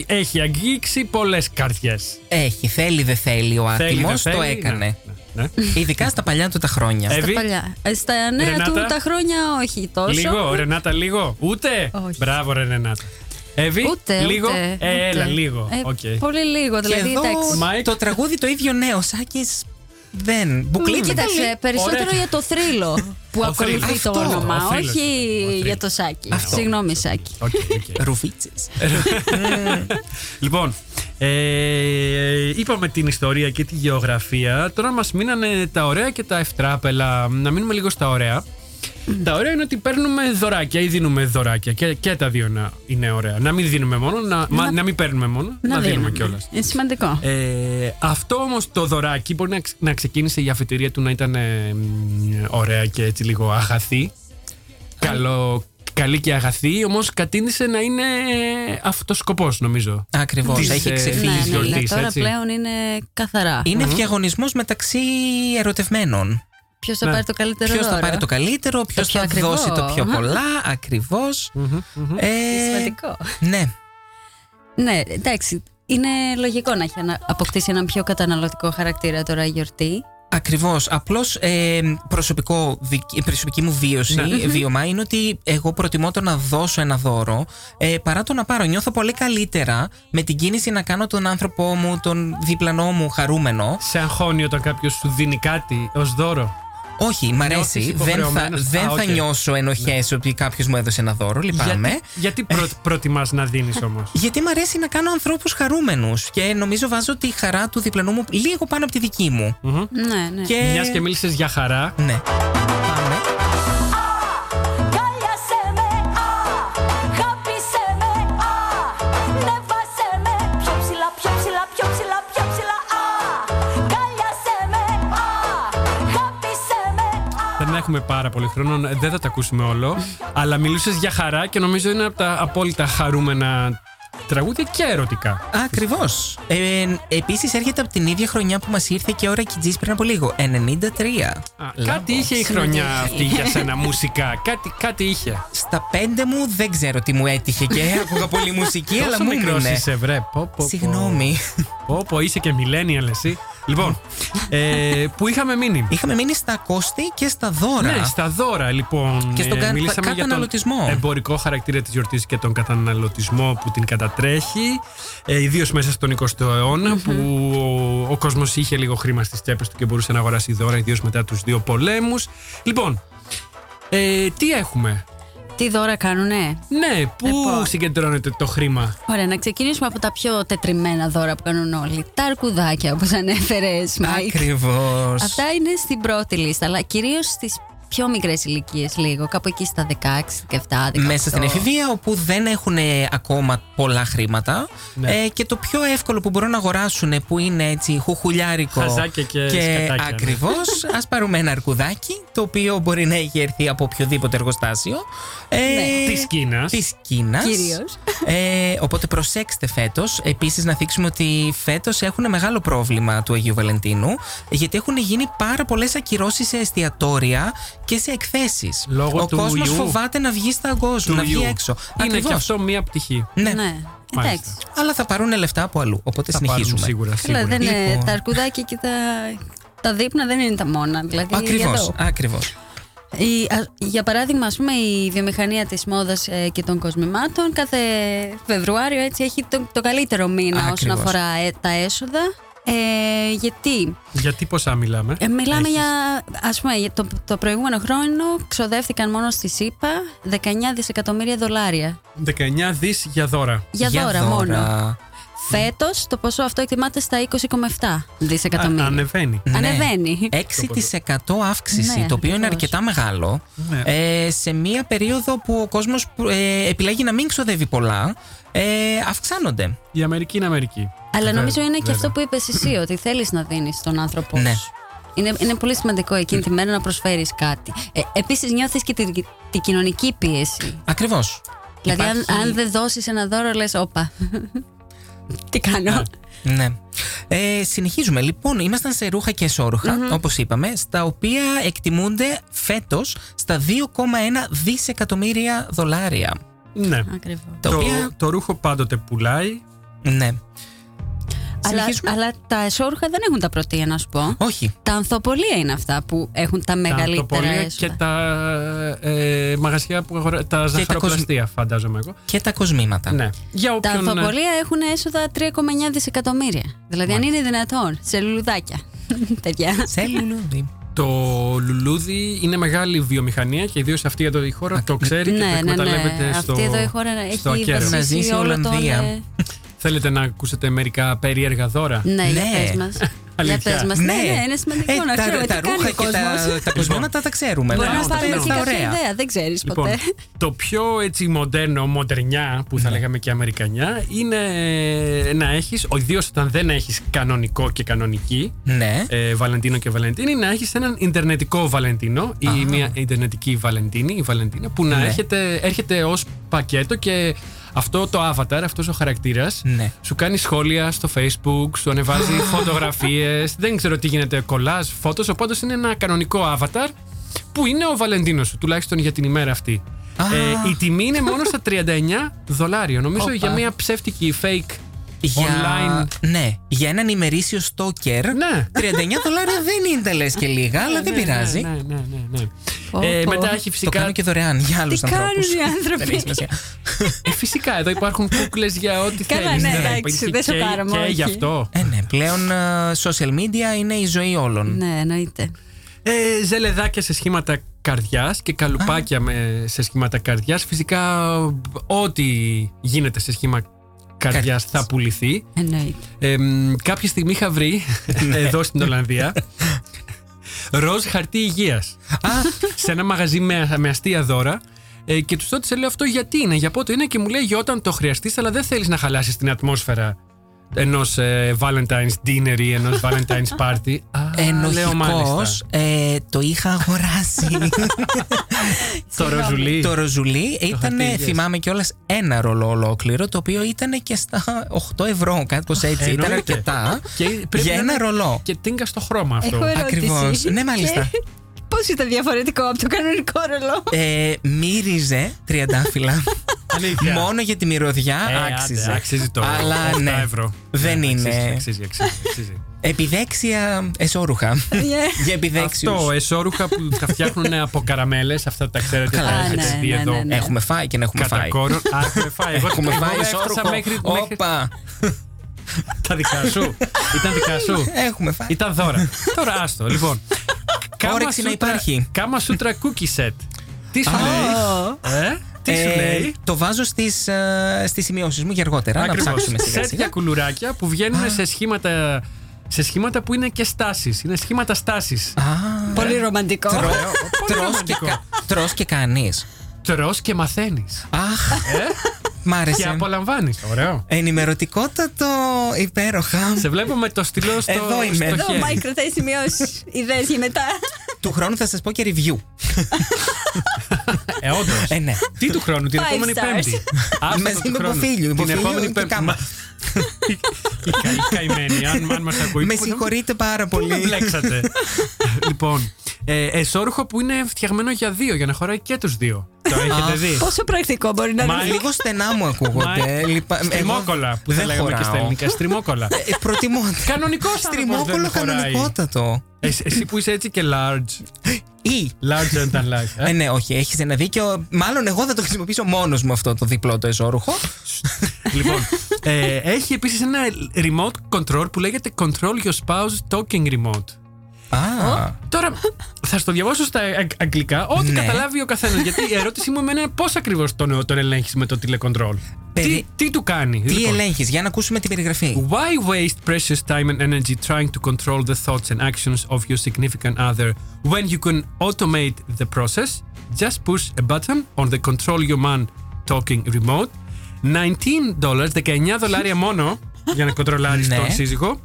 [0.08, 2.18] έχει αγγίξει πολλές καρδιές.
[2.28, 4.98] Έχει, θέλει δεν θέλει ο άτιμος, το έκανε.
[5.34, 5.64] Ναι, ναι.
[5.74, 7.12] Ειδικά στα παλιά του τα χρόνια.
[7.12, 7.76] Εύη, Παλιά.
[7.82, 10.12] Ε, Στα νέα του Ρενάτα; τα χρόνια όχι τόσο.
[10.12, 11.36] λίγο, Ρενάτα, λίγο.
[11.40, 12.18] Ούτε; Όχι.
[12.18, 13.04] Μπράβο, ρε Ρενάτα.
[13.56, 15.08] Εύη, Ούτε, λίγο; ούτε, ε, ούτε.
[15.10, 15.70] έλα, λίγο.
[15.72, 16.20] Ε, Οκ.
[16.20, 17.10] Πολύ λίγο, Και δηλαδή.
[17.12, 17.58] εδώ εντάξει.
[17.58, 19.62] Μάικ; το τραγούδι το ίδιο νέο, Σάκης
[20.12, 20.66] δεν.
[20.70, 21.55] Μπουκλίτσα Κοίταξε, καλή.
[21.60, 22.18] περισσότερο Ωραία.
[22.18, 22.99] για το θρύλο
[23.32, 24.01] που Ο ακολουθεί θρύλος.
[24.01, 24.89] το Αυτό, όνομα, ο θρύλος.
[24.95, 24.99] όχι
[25.45, 25.66] Ο θρύλος.
[25.66, 26.30] για το Σάκη.
[26.34, 26.55] Αυτό.
[26.55, 27.32] Συγγνώμη, Σάκη.
[27.39, 28.01] Οκ, οκ.
[28.07, 28.68] Ρουβίτσες.
[30.39, 30.74] Λοιπόν,
[31.18, 34.72] ε, είπαμε την ιστορία και τη γεωγραφία.
[34.76, 37.28] Τώρα μας μείνανε τα ωραία και τα ευτράπελα.
[37.28, 38.43] Να μείνουμε λίγο στα ωραία.
[39.24, 41.74] Τα ωραία είναι ότι παίρνουμε δωράκια ή δίνουμε δωράκια.
[41.74, 43.38] Και, και τα δύο να είναι ωραία.
[43.39, 46.47] Να μην δίνουμε μόνο, να, μα- να μην παίρνουμε μόνο, να, δίνουμε κιόλας.
[46.51, 47.20] Είναι σημαντικό.
[47.22, 51.36] Ε, αυτό όμως το δωράκι μπορεί να, ξ- να ξεκίνησε η αφετηρία του να ήταν
[51.36, 54.12] ε, μ, ωραία και έτσι λίγο αγαθή.
[54.99, 58.03] Καλό, καλή και αγαθή, όμως κατήντησε να είναι
[58.84, 60.05] αυτός σκοπός νομίζω.
[60.12, 60.57] Ακριβώς.
[60.57, 61.26] Της, Έχει ε, ξεφύγει.
[61.28, 62.20] ναι, ναι, γιορτής, ναι, τώρα έτσι.
[62.20, 62.70] πλέον είναι
[63.14, 63.62] καθαρά.
[63.66, 64.99] Είναι διαγωνισμός μεταξύ
[65.60, 66.43] ερωτευμένων.
[66.80, 67.12] Ποιος θα Ναι.
[67.12, 69.50] πάρει το καλύτερο Ποιος θα δώρο; πάρει το καλύτερο, ποιος πιο θα ακριβό.
[69.50, 71.52] δώσει το πιο πολλά, ακριβώς.
[72.16, 72.28] Ε,
[72.68, 73.18] Σημαντικό.
[73.40, 73.72] ναι.
[74.76, 75.64] Ναι, εντάξει.
[75.86, 76.08] Είναι
[76.38, 80.04] λογικό να έχει ανα- αποκτήσει έναν πιο καταναλωτικό χαρακτήρα τώρα η γιορτή.
[80.32, 80.88] Ακριβώς.
[80.90, 84.48] Απλώς ε, προσωπικό, δική- προσωπική μου βίωση, Ναι.
[84.48, 87.46] βίωμα είναι ότι εγώ προτιμώ το να δώσω ένα δώρο
[87.78, 88.64] ε, παρά το να πάρω.
[88.64, 93.78] Νιώθω πολύ καλύτερα με την κίνηση να κάνω τον άνθρωπό μου, τον διπλανό μου χαρούμενο.
[93.82, 96.56] Σε αγχώνει όταν κάποιος σου δίνει κάτι ως δώρο;
[97.00, 97.80] Όχι, μ' αρέσει.
[97.80, 99.10] Νιώθεις Δεν θα, υποχρεωμένος; δεν Α, θα οκ.
[99.10, 101.39] νιώσω ενοχές ότι κάποιος μου έδωσε ένα δώρο.
[101.41, 101.88] Λυπάμαι.
[101.89, 106.54] Γιατί, γιατί πρω, προτιμάς να δίνεις όμως; Γιατί μου αρέσει να κάνω ανθρώπους χαρούμενους και
[106.58, 109.58] νομίζω βάζω τη χαρά του διπλανού μου λίγο πάνω από τη δική μου.
[109.62, 110.41] Ναι, ναι.
[110.41, 110.70] Και...
[110.72, 112.22] Μιας και μίλησες για χαρά, Ναι.
[127.80, 129.98] Έχουμε πάρα πολύ χρόνο, δεν θα τα ακούσουμε όλο.
[130.34, 133.82] αλλά μιλούσες για χαρά και νομίζω είναι από τα απόλυτα χαρούμενα
[134.28, 135.42] τραγούδια και ερωτικά.
[135.66, 136.38] Ακριβώς.
[136.48, 140.04] Ε, Επίσης έρχεται από την ίδια χρονιά που μας ήρθε και ώρα Κιτζή πριν από
[140.04, 140.34] λίγο.
[140.38, 140.42] 93.
[141.58, 144.42] Α, κάτι είχε η χρονιά αυτή για σένα μουσικά.
[144.44, 145.46] Κάτι, κάτι είχε.
[145.52, 149.30] Στα πέντε μου δεν ξέρω τι μου έτυχε και άκουγα πολύ μουσική, αλλά Πόσο μου
[149.30, 149.70] μικρός έμεινε.
[149.70, 150.14] είσαι, βρε.
[150.16, 150.68] Πω, πω, πω.
[150.68, 151.38] Συγγνώμη.
[151.88, 153.38] Πω, πω, είσαι και millennial εσύ.
[153.70, 153.99] Λοιπόν,
[154.49, 155.86] ε, που είχαμε μείνει.
[155.89, 157.91] Είχαμε μείνει στα κόστη και στα δώρα.
[157.91, 159.34] Ναι, στα δώρα λοιπόν.
[159.34, 160.88] Και στον κα- μιλήσαμε για τον καταναλωτισμό.
[160.89, 164.80] εμπορικό χαρακτήρα της γιορτής και τον καταναλωτισμό που την κατατρέχει.
[165.26, 167.11] Ε, Ιδίως μέσα στον 20ο αιώνα που
[168.07, 171.01] ο, ο κόσμος είχε λίγο χρήμα στις τσέπες του και μπορούσε να αγοράσει δώρα, ιδίως
[171.01, 172.28] μετά τους δύο πολέμους.
[172.63, 173.01] Λοιπόν,
[173.89, 175.03] ε, τι έχουμε;
[175.60, 177.66] Τι δώρα κάνουνε; Ναι, πού Λοιπόν.
[177.66, 182.05] συγκεντρώνεται το χρήμα; Ωραία, να ξεκινήσουμε από τα πιο τετριμμένα δώρα που κάνουν όλοι.
[182.14, 184.36] Τα αρκουδάκια, όπως ανέφερες, Μάικ.
[184.36, 185.22] Ακριβώς.
[185.22, 187.57] Αυτά είναι στην πρώτη λίστα, αλλά κυρίως στις
[187.90, 189.28] πιο μικρές ηλικίες λίγο.
[189.28, 189.96] Κάπου εκεί στα 16,
[190.52, 190.58] 17,
[190.94, 191.00] 18.
[191.00, 194.68] Μέσα στην εφηβεία, όπου δεν έχουν ε, ακόμα πολλά χρήματα.
[194.94, 195.12] Ναι.
[195.12, 198.82] Ε, και το πιο εύκολο που μπορούν να αγοράσουν, που είναι έτσι χουχουλιάρικο.
[198.82, 200.04] Χαζάκια και σκατάκια, ναι.
[200.10, 200.68] Ακριβώς.
[201.04, 204.98] Α πάρουμε ένα αρκουδάκι, το οποίο μπορεί να έχει έρθει από οποιοδήποτε εργοστάσιο.
[205.50, 206.14] Ε, Ναι.
[206.14, 206.72] Της Κίνας.
[206.72, 207.44] Της Κίνας.
[207.46, 207.98] Κυρίως.
[208.26, 210.20] Ε, οπότε προσέξτε φέτος.
[210.24, 214.10] Επίσης, να θίξουμε ότι φέτος έχουν μεγάλο πρόβλημα του Αγίου Βαλεντίνου,
[214.50, 217.54] γιατί έχουν γίνει πάρα πολλές ακυρώσεις σε εστιατόρια
[217.90, 218.86] και σε εκθέσεις.
[218.90, 219.74] Λόγω Ο του κόσμος ιού.
[219.74, 221.44] φοβάται να βγει στα κόσμο, να βγει ιού.
[221.50, 221.76] έξω.
[221.98, 222.28] Είναι Ακριβώς.
[222.30, 223.26] και αυτό μία πτυχή.
[223.34, 223.42] Ναι.
[223.44, 224.22] Ναι, Μάλιστα.
[224.22, 224.52] εντάξει.
[224.78, 226.02] Αλλά θα πάρουν λεφτά από αλλού.
[226.04, 226.86] Οπότε Θα πάρουν συνεχίζουμε.
[226.86, 227.46] σίγουρα, Καλά, σίγουρα.
[227.58, 228.06] δεν είναι, Λοιπόν.
[228.06, 228.90] τα αρκουδάκια και τα,
[229.82, 231.02] τα δείπνα δεν είναι τα μόνα.
[231.04, 231.80] Δηλαδή, Ακριβώς.
[231.80, 231.94] εδώ.
[231.98, 232.56] Ακριβώς.
[233.18, 237.78] Η- α- για παράδειγμα, ας πούμε, η βιομηχανία της μόδας ε, και των κοσμημάτων κάθε
[238.46, 241.00] Φεβρουάριο έτσι έχει το, το καλύτερο μήνα όσον Ακριβώς.
[241.00, 242.20] αφορά ε, τα έσοδα.
[242.64, 245.72] Ε, γιατί; Γιατί ποσά μιλάμε; ε, μιλάμε Έχεις.
[245.72, 249.89] για, ας πούμε, για το, το προηγούμενο χρόνο ξοδεύτηκαν μόνο στη ΣΥΠΑ
[250.30, 250.36] 19
[250.76, 251.99] δισεκατομμύρια δολάρια.
[252.26, 252.32] 19
[252.72, 253.64] δις για δώρα.
[253.72, 254.97] Για, δώρα, μόνο.
[255.50, 257.18] Φέτος το ποσό αυτό εκτιμάται στα
[257.80, 258.84] 20,7 δισεκατομμύρια.
[258.84, 259.41] Α, ανεβαίνει.
[259.43, 259.58] Ναι.
[259.58, 260.30] Ανεβαίνει.
[260.32, 261.16] 6%
[261.50, 262.64] αύξηση, Ναι, το οποίο είναι ακριβώς.
[262.64, 263.41] αρκετά μεγάλο.
[263.70, 263.82] Ναι.
[263.86, 268.16] Ε, σε μία περίοδο που ο κόσμος ε, επιλέγει να μην ξοδεύει πολλά,
[268.52, 268.62] ε,
[269.08, 269.78] αυξάνονται.
[269.91, 270.80] Η Αμερική είναι Αμερική.
[271.14, 271.95] Αλλά Βέβαια, νομίζω είναι και βέβαια.
[271.95, 274.54] αυτό που είπες εσύ, ότι θέλεις να δίνεις στον άνθρωπό Ναι.
[274.54, 274.72] σου.
[275.14, 277.74] Είναι, είναι πολύ σημαντικό εκείνη τη μέρα να προσφέρεις κάτι.
[277.91, 279.12] Ε, Επίσης, νιώθεις και τη,
[279.50, 280.80] τη κοινωνική πίεση.
[280.86, 281.41] Ακριβώς.
[281.82, 284.12] Δηλαδή, αν, Υπάρχει- αν δεν δώσεις ένα δώρο, λες, όπα.
[285.50, 286.02] Τι κάνω;
[286.44, 286.68] Ναι.
[287.28, 288.22] Ε, συνεχίζουμε.
[288.22, 295.68] Λοιπόν, ήμασταν σε ρούχα και σόρουχα, όπως είπαμε, στα οποία εκτιμούνται φέτος στα 2,1 δισεκατομμύρια
[295.72, 296.34] δολάρια.
[296.74, 296.98] Ναι.
[297.14, 297.44] Ακριβώς.
[297.60, 299.62] Τα Το, οποία- το ρούχο πάντοτε πουλάει.
[300.02, 300.32] Ναι.
[301.70, 302.11] Αλλά, Συνεχίζουμε.
[302.11, 304.36] αλλά τα εσόρουχα δεν έχουν τα πρωτεία, να σου πω.
[304.38, 304.74] Όχι.
[304.84, 307.88] Τα ανθοπολία είναι αυτά που έχουν τα Τα μεγαλύτερα τοπολία έσοδα.
[307.88, 312.13] και τα ε, μαγαζιά που αγορά, τα ζαχαροπλαστεία, φαντάζομαι εγώ.
[312.26, 313.11] Και τα κοσμήματα.
[313.11, 313.30] Ναι.
[313.51, 314.09] Για Τα όποιον.
[314.09, 315.41] ανθοπολία έχουν έσοδα 3,9
[315.91, 316.63] δισεκατομμύρια.
[316.89, 318.80] Δηλαδή, αν είναι δυνατόν, σε λουλουδάκια.
[319.43, 319.74] Παιδιά.
[319.84, 320.70] Σε λουλούδι.
[320.93, 321.05] Το
[321.59, 325.51] λουλούδι είναι μεγάλη βιομηχανία και ιδίως αυτή εδώ η χώρα το ξέρει και το ναι,
[325.51, 326.41] ναι, εκμεταλλεύεται ναι.
[326.41, 327.89] στο, Αυτή εδώ η χώρα στο έχει ακέραιο.
[327.89, 328.72] Να ζήσει βασίσει η όλο τον...
[329.86, 330.00] Ολλανδία.
[330.00, 332.66] ε, Θέλετε να ακούσετε μερικά περίεργα δώρα; Ναι, για Ναι.
[332.66, 332.98] πες μας.
[333.44, 333.72] Για Αλήθεια.
[333.74, 333.98] πες μας.
[333.98, 336.64] Ναι, ναι, είναι σημαντικό να τα, ξέρουμε τα τι κάνει ρούχα ο και τα, κόσμος.
[336.64, 337.76] τα κοσμήματα τα ξέρουμε.
[337.76, 338.78] Μπορεί Ναι, να στα πάρουμε και τα κάποια ωραία.
[338.78, 339.98] ιδέα, δεν ξέρεις Λοιπόν, ποτέ.
[340.38, 344.38] το πιο έτσι μοντέρνο, μοντερνιά που θα λέγαμε και αμερικανιά είναι
[345.34, 349.06] να έχεις, ιδίως όταν δεν έχεις κανονικό και κανονική Ναι.
[349.10, 354.70] ε, Βαλεντίνο και Βαλεντίνη, να έχεις έναν Ιντερνετικό Βαλεντίνο ή μια Ιντερνετική Βαλεντίνη ή Βαλεντίνα
[354.70, 355.06] που να Ναι.
[355.06, 357.36] έχετε, έρχεται ως πακέτο και
[357.74, 359.91] αυτό το avatar, αυτός ο χαρακτήρας Ναι.
[360.01, 365.55] σου κάνει σχόλια στο facebook, σου ανεβάζει φωτογραφίες, δεν ξέρω τι γίνεται, κολλάζ, φώτος, οπότε
[365.63, 366.89] είναι ένα κανονικό avatar
[367.51, 369.82] που είναι ο Βαλεντίνος σου, τουλάχιστον για την ημέρα αυτή.
[370.17, 370.26] Α.
[370.36, 373.01] Ε, η τιμή είναι μόνο στα 39 δολάρια.
[373.01, 373.34] Νομίζω Όπα.
[373.34, 374.74] για μια ψεύτικη fake
[375.22, 376.07] Για, online.
[376.22, 378.26] Ναι, για έναν ημερήσιο στόκερ.
[378.34, 378.67] Ναι.
[378.74, 378.82] 39
[379.24, 381.61] δολάρια δεν είναι τα λες και λίγα, αλλά δεν Ναι, πειράζει.
[381.61, 382.47] Ναι, ναι, ναι, ναι.
[382.91, 383.30] Πω, Ε, πω.
[383.30, 383.99] μετά έχει Το φυσικά.
[383.99, 385.34] κάνω και δωρεάν για άλλους Τι ανθρώπους.
[385.55, 386.47] κάνουν οι άνθρωποι; Δεν έχει σημασία.
[387.22, 389.63] Ε, φυσικά, εδώ υπάρχουν κούκλες για ό,τι Καλά, θέλεις.
[389.63, 391.11] ναι, Ναι, εντάξει, υπάρχει δεν και- σοκάραμε, Και όχι.
[391.11, 391.70] γι' αυτό.
[391.72, 392.55] Ε, ναι, πλέον ε,
[393.03, 394.78] social media είναι η ζωή όλων.
[394.78, 395.51] Ναι, εννοείται.
[396.03, 400.63] Ε, ζελεδάκια σε σχήματα καρδιάς και καλουπάκια με, σε σχήματα καρδιάς.
[400.65, 401.28] Φυσικά,
[401.88, 402.24] ό,τι
[402.82, 403.61] γίνεται σε σχήμα
[404.20, 404.63] καρδιά Καρδιάς.
[404.63, 405.43] θα πουληθεί.
[405.53, 406.05] Εννοείται.
[406.20, 407.82] Ε, μ, κάποια στιγμή είχα βρει
[408.45, 409.34] εδώ στην Ολλανδία
[410.72, 411.97] ροζ χαρτί υγείας.
[412.76, 414.61] σε ένα μαγαζί με, με αστεία δώρα.
[415.05, 417.57] Ε, και τους ρώτησα, λέω αυτό γιατί είναι, για πότε είναι; Και μου λέει για
[417.57, 420.17] όταν το χρειαστείς, αλλά δεν θέλεις να χαλάσεις την ατμόσφαιρα
[420.76, 423.97] ενός ε, Valentine's dinner ή ενός Valentine's party.
[424.11, 425.65] Α, λέω Ενοχικός, μάλιστα.
[425.70, 427.47] ε, το είχα αγοράσει.
[429.17, 429.82] Το ροζουλί.
[429.82, 431.20] το ροζουλί ήταν, χαρτί, yes.
[431.20, 434.67] θυμάμαι κιόλας, ένα ρολό ολόκληρο, το οποίο ήταν και στα
[434.97, 436.11] 8 ευρώ, κάπως έτσι.
[436.11, 436.51] ήταν Εννοείται.
[436.53, 436.99] αρκετά.
[437.15, 438.39] Και πρέπει για να ένα είναι ρολό.
[438.43, 439.55] Και τίνκα στο χρώμα αυτό.
[439.55, 439.82] Έχω ερώτηση.
[439.86, 440.43] Ακριβώς.
[440.43, 441.09] Ναι, μάλιστα.
[441.67, 446.24] Πώς ήταν διαφορετικό από το κανονικό ρολό; Ε, μύριζε τριαντάφυλλα.
[446.76, 447.13] Αλήθεια.
[447.13, 448.91] Μόνο για τη μυρωδιά Ε, άντε, άξιζε.
[448.95, 450.53] αξίζει το Αλλά 8 ναι, ευρώ.
[450.72, 451.30] δεν Ναι, είναι.
[451.30, 452.61] Αξίζει, αξίζει, αξίζει, αξίζει.
[452.82, 454.57] Επιδέξια εσώρουχα.
[455.26, 455.93] για επιδέξιους.
[455.93, 459.17] Αυτό, εσώρουχα που τα φτιάχνουν από καραμέλες, αυτά τα ξέρετε.
[459.17, 460.11] Καλά, τα ναι, έχετε δει ναι, εδώ.
[460.11, 460.36] ναι, ναι.
[460.36, 461.49] Έχουμε φάει και να έχουμε Κατά φάει.
[461.49, 461.76] κόρο.
[461.76, 462.55] Α, έχουμε φάει.
[462.55, 463.70] Εγώ, Έχουμε εγώ φάει έφτασα εσώρουχο.
[463.70, 464.67] μέχρι, μέχρι Όπα.
[466.07, 466.76] τα δικά σου.
[467.15, 467.91] Ήταν δικά σου.
[468.07, 468.47] Έχουμε φάει.
[468.51, 469.09] Ήταν δώρα.
[469.36, 469.88] Τώρα άστο.
[469.88, 470.22] Λοιπόν.
[471.13, 472.09] Όρεξη να Kama Sutra- υπάρχει.
[472.15, 473.32] Kama Sutra Cookie Set.
[473.92, 474.20] Τι σου Α.
[474.22, 479.00] λέει; Ε, τι σου Ε, λέει; Το βάζω στις, ε, στις σημειώσεις μου για αργότερα.
[479.00, 479.26] Να Ακριβώς.
[479.34, 480.08] ψάξουμε σιγά Σετ για σιγά.
[480.08, 482.22] κουλουράκια που βγαίνουν σε σχήματα,
[482.68, 484.22] σε σχήματα που είναι και στάσεις.
[484.24, 485.34] Είναι σχήματα στάσης.
[485.38, 485.42] Α,
[485.94, 486.70] Πολύ ρομαντικό.
[486.70, 486.92] τρώ- Πολύ
[487.48, 488.06] τρως και ρομαντικό.
[488.06, 489.46] κα- Τρως και κάνεις.
[489.84, 491.06] Τρώ και μαθαίνεις.
[491.10, 491.52] Αχ,
[492.44, 492.90] μ' Και άρεσε.
[492.90, 493.58] απολαμβάνεις.
[493.72, 494.04] Ωραίο.
[494.08, 495.26] Ενημερωτικότατο
[495.80, 496.40] υπέροχα.
[496.60, 498.14] Σε βλέπω με το στυλό στο, Εδώ είμαι.
[498.16, 498.60] στο Εδώ, Εδώ, χέρι.
[498.60, 499.84] Μάικ, κρατάει σημειώσεις.
[499.92, 500.62] Ιδέες για μετά.
[501.20, 502.36] Του χρόνου θα σας πω και review.
[504.39, 504.86] Ε, όντως.
[504.89, 505.16] Ε, ναι.
[505.39, 506.54] Τι του χρόνου, την Five επόμενη stars.
[506.54, 506.84] Πέμπτη.
[507.20, 507.93] Άστο Μαζί το του με χρόνου.
[507.97, 509.14] υποφίλιο, Την υποφίλιο επόμενη και Πέμπτη.
[509.16, 509.26] κάμα.
[509.26, 510.04] Μα-
[510.86, 512.66] Η κα- η καημένη, αν, αν μας ακούει.
[512.66, 514.02] Με πού να- συγχωρείτε πάρα Πού με πολύ.
[514.02, 514.62] μπλέξατε;
[515.47, 515.91] λοιπόν,
[516.26, 519.50] ε, εσώρουχο που είναι φτιαγμένο για δύο, για να χωράει και τους δύο.
[519.70, 521.63] Το έχετε δει; Πόσο πρακτικό μπορεί να Μα- είναι.
[521.72, 523.24] Λίγο στενά μου ακούγονται.
[523.26, 525.17] Λυπα- εγώ Στριμόκολα που θα δεν λέγαμε και στα χωράω.
[525.22, 525.49] ελληνικά.
[525.49, 526.07] Στριμόκολα.
[526.11, 526.80] Ε, Προτιμώ.
[527.05, 528.55] Κανονικός άνθρωπος Στριμόκολο δεν χωράει.
[528.55, 529.43] κανονικότατο.
[529.59, 531.24] Εσύ, εσύ που είσαι έτσι και large.
[531.82, 532.11] Ή.
[532.30, 533.13] Larger than life.
[533.17, 534.65] Ε, Ε; ναι, όχι, έχεις ένα δίκιο.
[534.72, 537.53] Μάλλον εγώ θα το χρησιμοποιήσω μόνος μου αυτό το διπλό το εσώρουχο.
[538.53, 538.88] λοιπόν,
[539.24, 540.39] ε, έχει επίσης ένα
[540.76, 544.03] remote control που λέγεται Control Your Spouse Talking Remote.
[544.70, 544.80] Α,
[545.49, 545.74] Τώρα
[546.28, 548.20] θα στο διαβάσω στα αγ- αγγλικά, ό,τι Ναι.
[548.20, 549.01] καταλάβει ο καθένας.
[549.01, 552.36] Γιατί η ερώτησή μου εμένα είναι πώς ακριβώς τον, τον ελέγχεις με το τηλεκοντρόλ.
[552.74, 553.82] Τι, Περι- τι του κάνει.
[553.86, 555.65] τι λοιπόν; ελέγχεις, για να ακούσουμε την περιγραφή.
[555.70, 559.78] Why waste precious time and energy trying to control the thoughts and actions of your
[559.88, 560.72] significant other
[561.03, 563.09] when you can automate the process?
[563.57, 565.88] Just push a button on the control your man
[566.32, 567.09] talking remote.
[567.63, 569.99] 19 dollars, 19 δολάρια μόνο
[570.36, 571.15] για να κοντρολάρεις Ναι.
[571.15, 571.80] τον σύζυγο.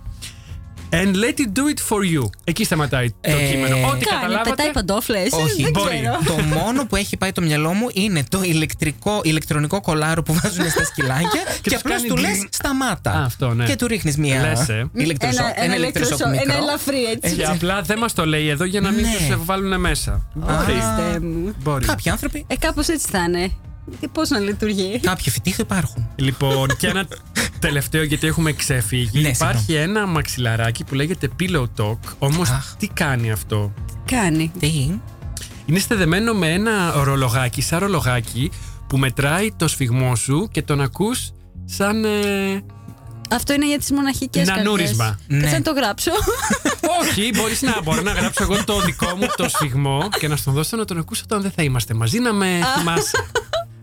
[1.03, 2.31] And let it do it for you.
[2.45, 3.77] Εκεί σταματάει το Ε, κείμενο.
[3.77, 4.51] Ό,τι Κάνει, καταλάβατε.
[4.51, 5.19] πετάει παντόφλε.
[5.31, 6.01] Όχι, δεν μπορεί.
[6.01, 6.19] ξέρω.
[6.27, 10.71] Το μόνο που έχει πάει το μυαλό μου είναι το ηλεκτρικό, ηλεκτρονικό κολάρο που βάζουν
[10.71, 11.29] στα σκυλάκια
[11.63, 12.49] και, τους απλώς κάνει του λες γκλιν.
[12.53, 13.11] σταμάτα.
[13.11, 13.65] Α, αυτό, ναι.
[13.65, 14.41] Και του ρίχνεις μία.
[14.41, 14.89] Λες, ε.
[14.93, 16.53] ηλεκτροσό- Ένα- ένα ηλεκτροσόκ ηλεκτροσό- μικρό.
[16.53, 17.37] ένα ελαφρύ, έτσι.
[17.37, 19.35] Και απλά δεν μας το λέει εδώ για να μην Ναι.
[19.35, 20.27] τους βάλουν μέσα.
[20.35, 20.55] Μπορεί.
[20.65, 21.55] Χριστέ μου.
[21.63, 21.85] Μπορεί.
[21.87, 23.51] Κάποιοι άνθρωποι, Ε, κάπως έτσι θα είναι.
[24.13, 25.01] Πώς να λειτουργεί.
[25.03, 26.09] κάποιοι φυτίχοι υπάρχουν.
[26.17, 27.07] Λοιπόν, και ένα
[27.59, 29.21] τελευταίο γιατί έχουμε ξεφύγει.
[29.21, 31.99] Ναι, Υπάρχει ένα μαξιλαράκι που λέγεται Pillow Talk.
[32.19, 32.75] Όμως, Αχ.
[32.79, 33.73] τι κάνει αυτό;
[34.05, 34.53] Κάνει.
[34.59, 34.91] Τι;
[35.67, 38.51] Είναι στεδεμένο με ένα ρολογάκι, σαν ρολογάκι,
[38.87, 41.31] που μετράει το σφιγμό σου και τον ακούς
[41.65, 42.05] σαν.
[42.05, 42.09] ε,
[43.31, 45.19] Αυτό είναι για τις μοναχικές Νανούρισμα.
[45.27, 45.41] Ναι.
[45.41, 46.11] Κάτσε να το γράψω.
[47.01, 50.53] Όχι, μπορείς να, μπορώ να γράψω εγώ το δικό μου το σφιγμό και να στον
[50.55, 53.11] δώσω να τον ακούσω όταν δεν θα είμαστε μαζί, να με θυμάσαι.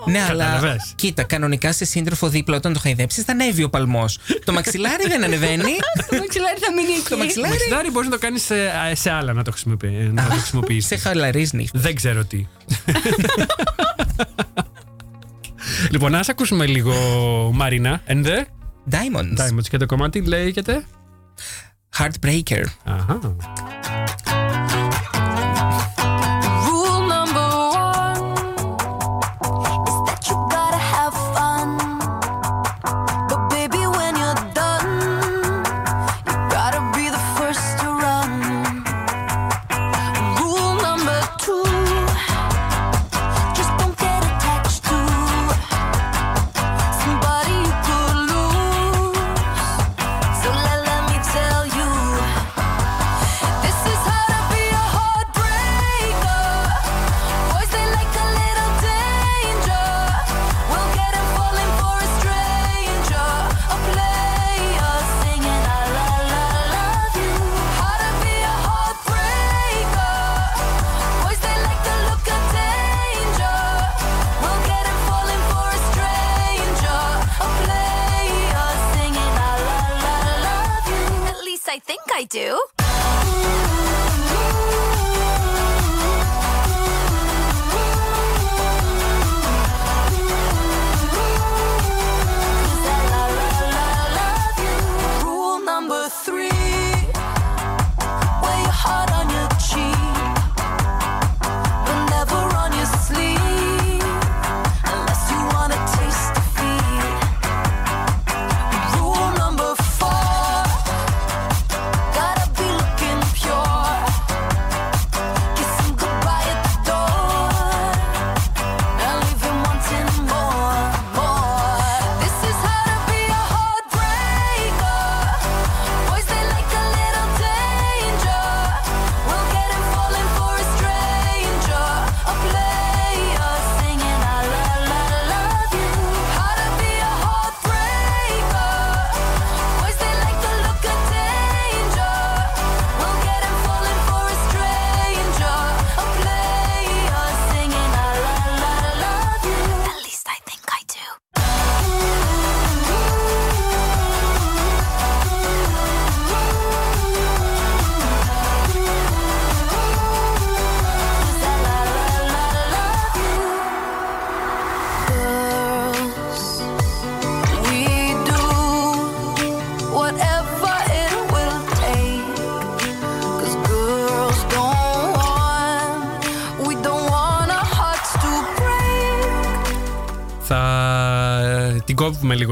[0.06, 0.92] Ναι, αλλά Κατάλαβες.
[0.96, 4.18] κοίτα, κανονικά σε σύντροφο δίπλα όταν το χαϊδέψεις θα ανέβει ο παλμός.
[4.46, 5.72] το μαξιλάρι δεν ανεβαίνει.
[6.10, 7.10] Το μαξιλάρι θα μείνει εκεί.
[7.10, 8.56] το μαξιλάρι Μαξιλάρι μπορείς να το κάνεις σε,
[8.94, 11.02] σε άλλα να το, χρησιμοποιεί, να το σε χρησιμοποιήσεις.
[11.02, 11.80] χαλαρή νύχτα.
[11.80, 12.48] Δεν ξέρω τι.
[15.92, 16.94] λοιπόν, ας ακούσουμε λίγο
[17.54, 18.02] Μαρίνα.
[18.08, 18.38] And the
[18.92, 19.46] Diamonds.
[19.48, 20.84] Diamonds και το κομμάτι λέγεται;
[21.98, 22.64] Heartbreaker.
[22.84, 23.20] Αχα.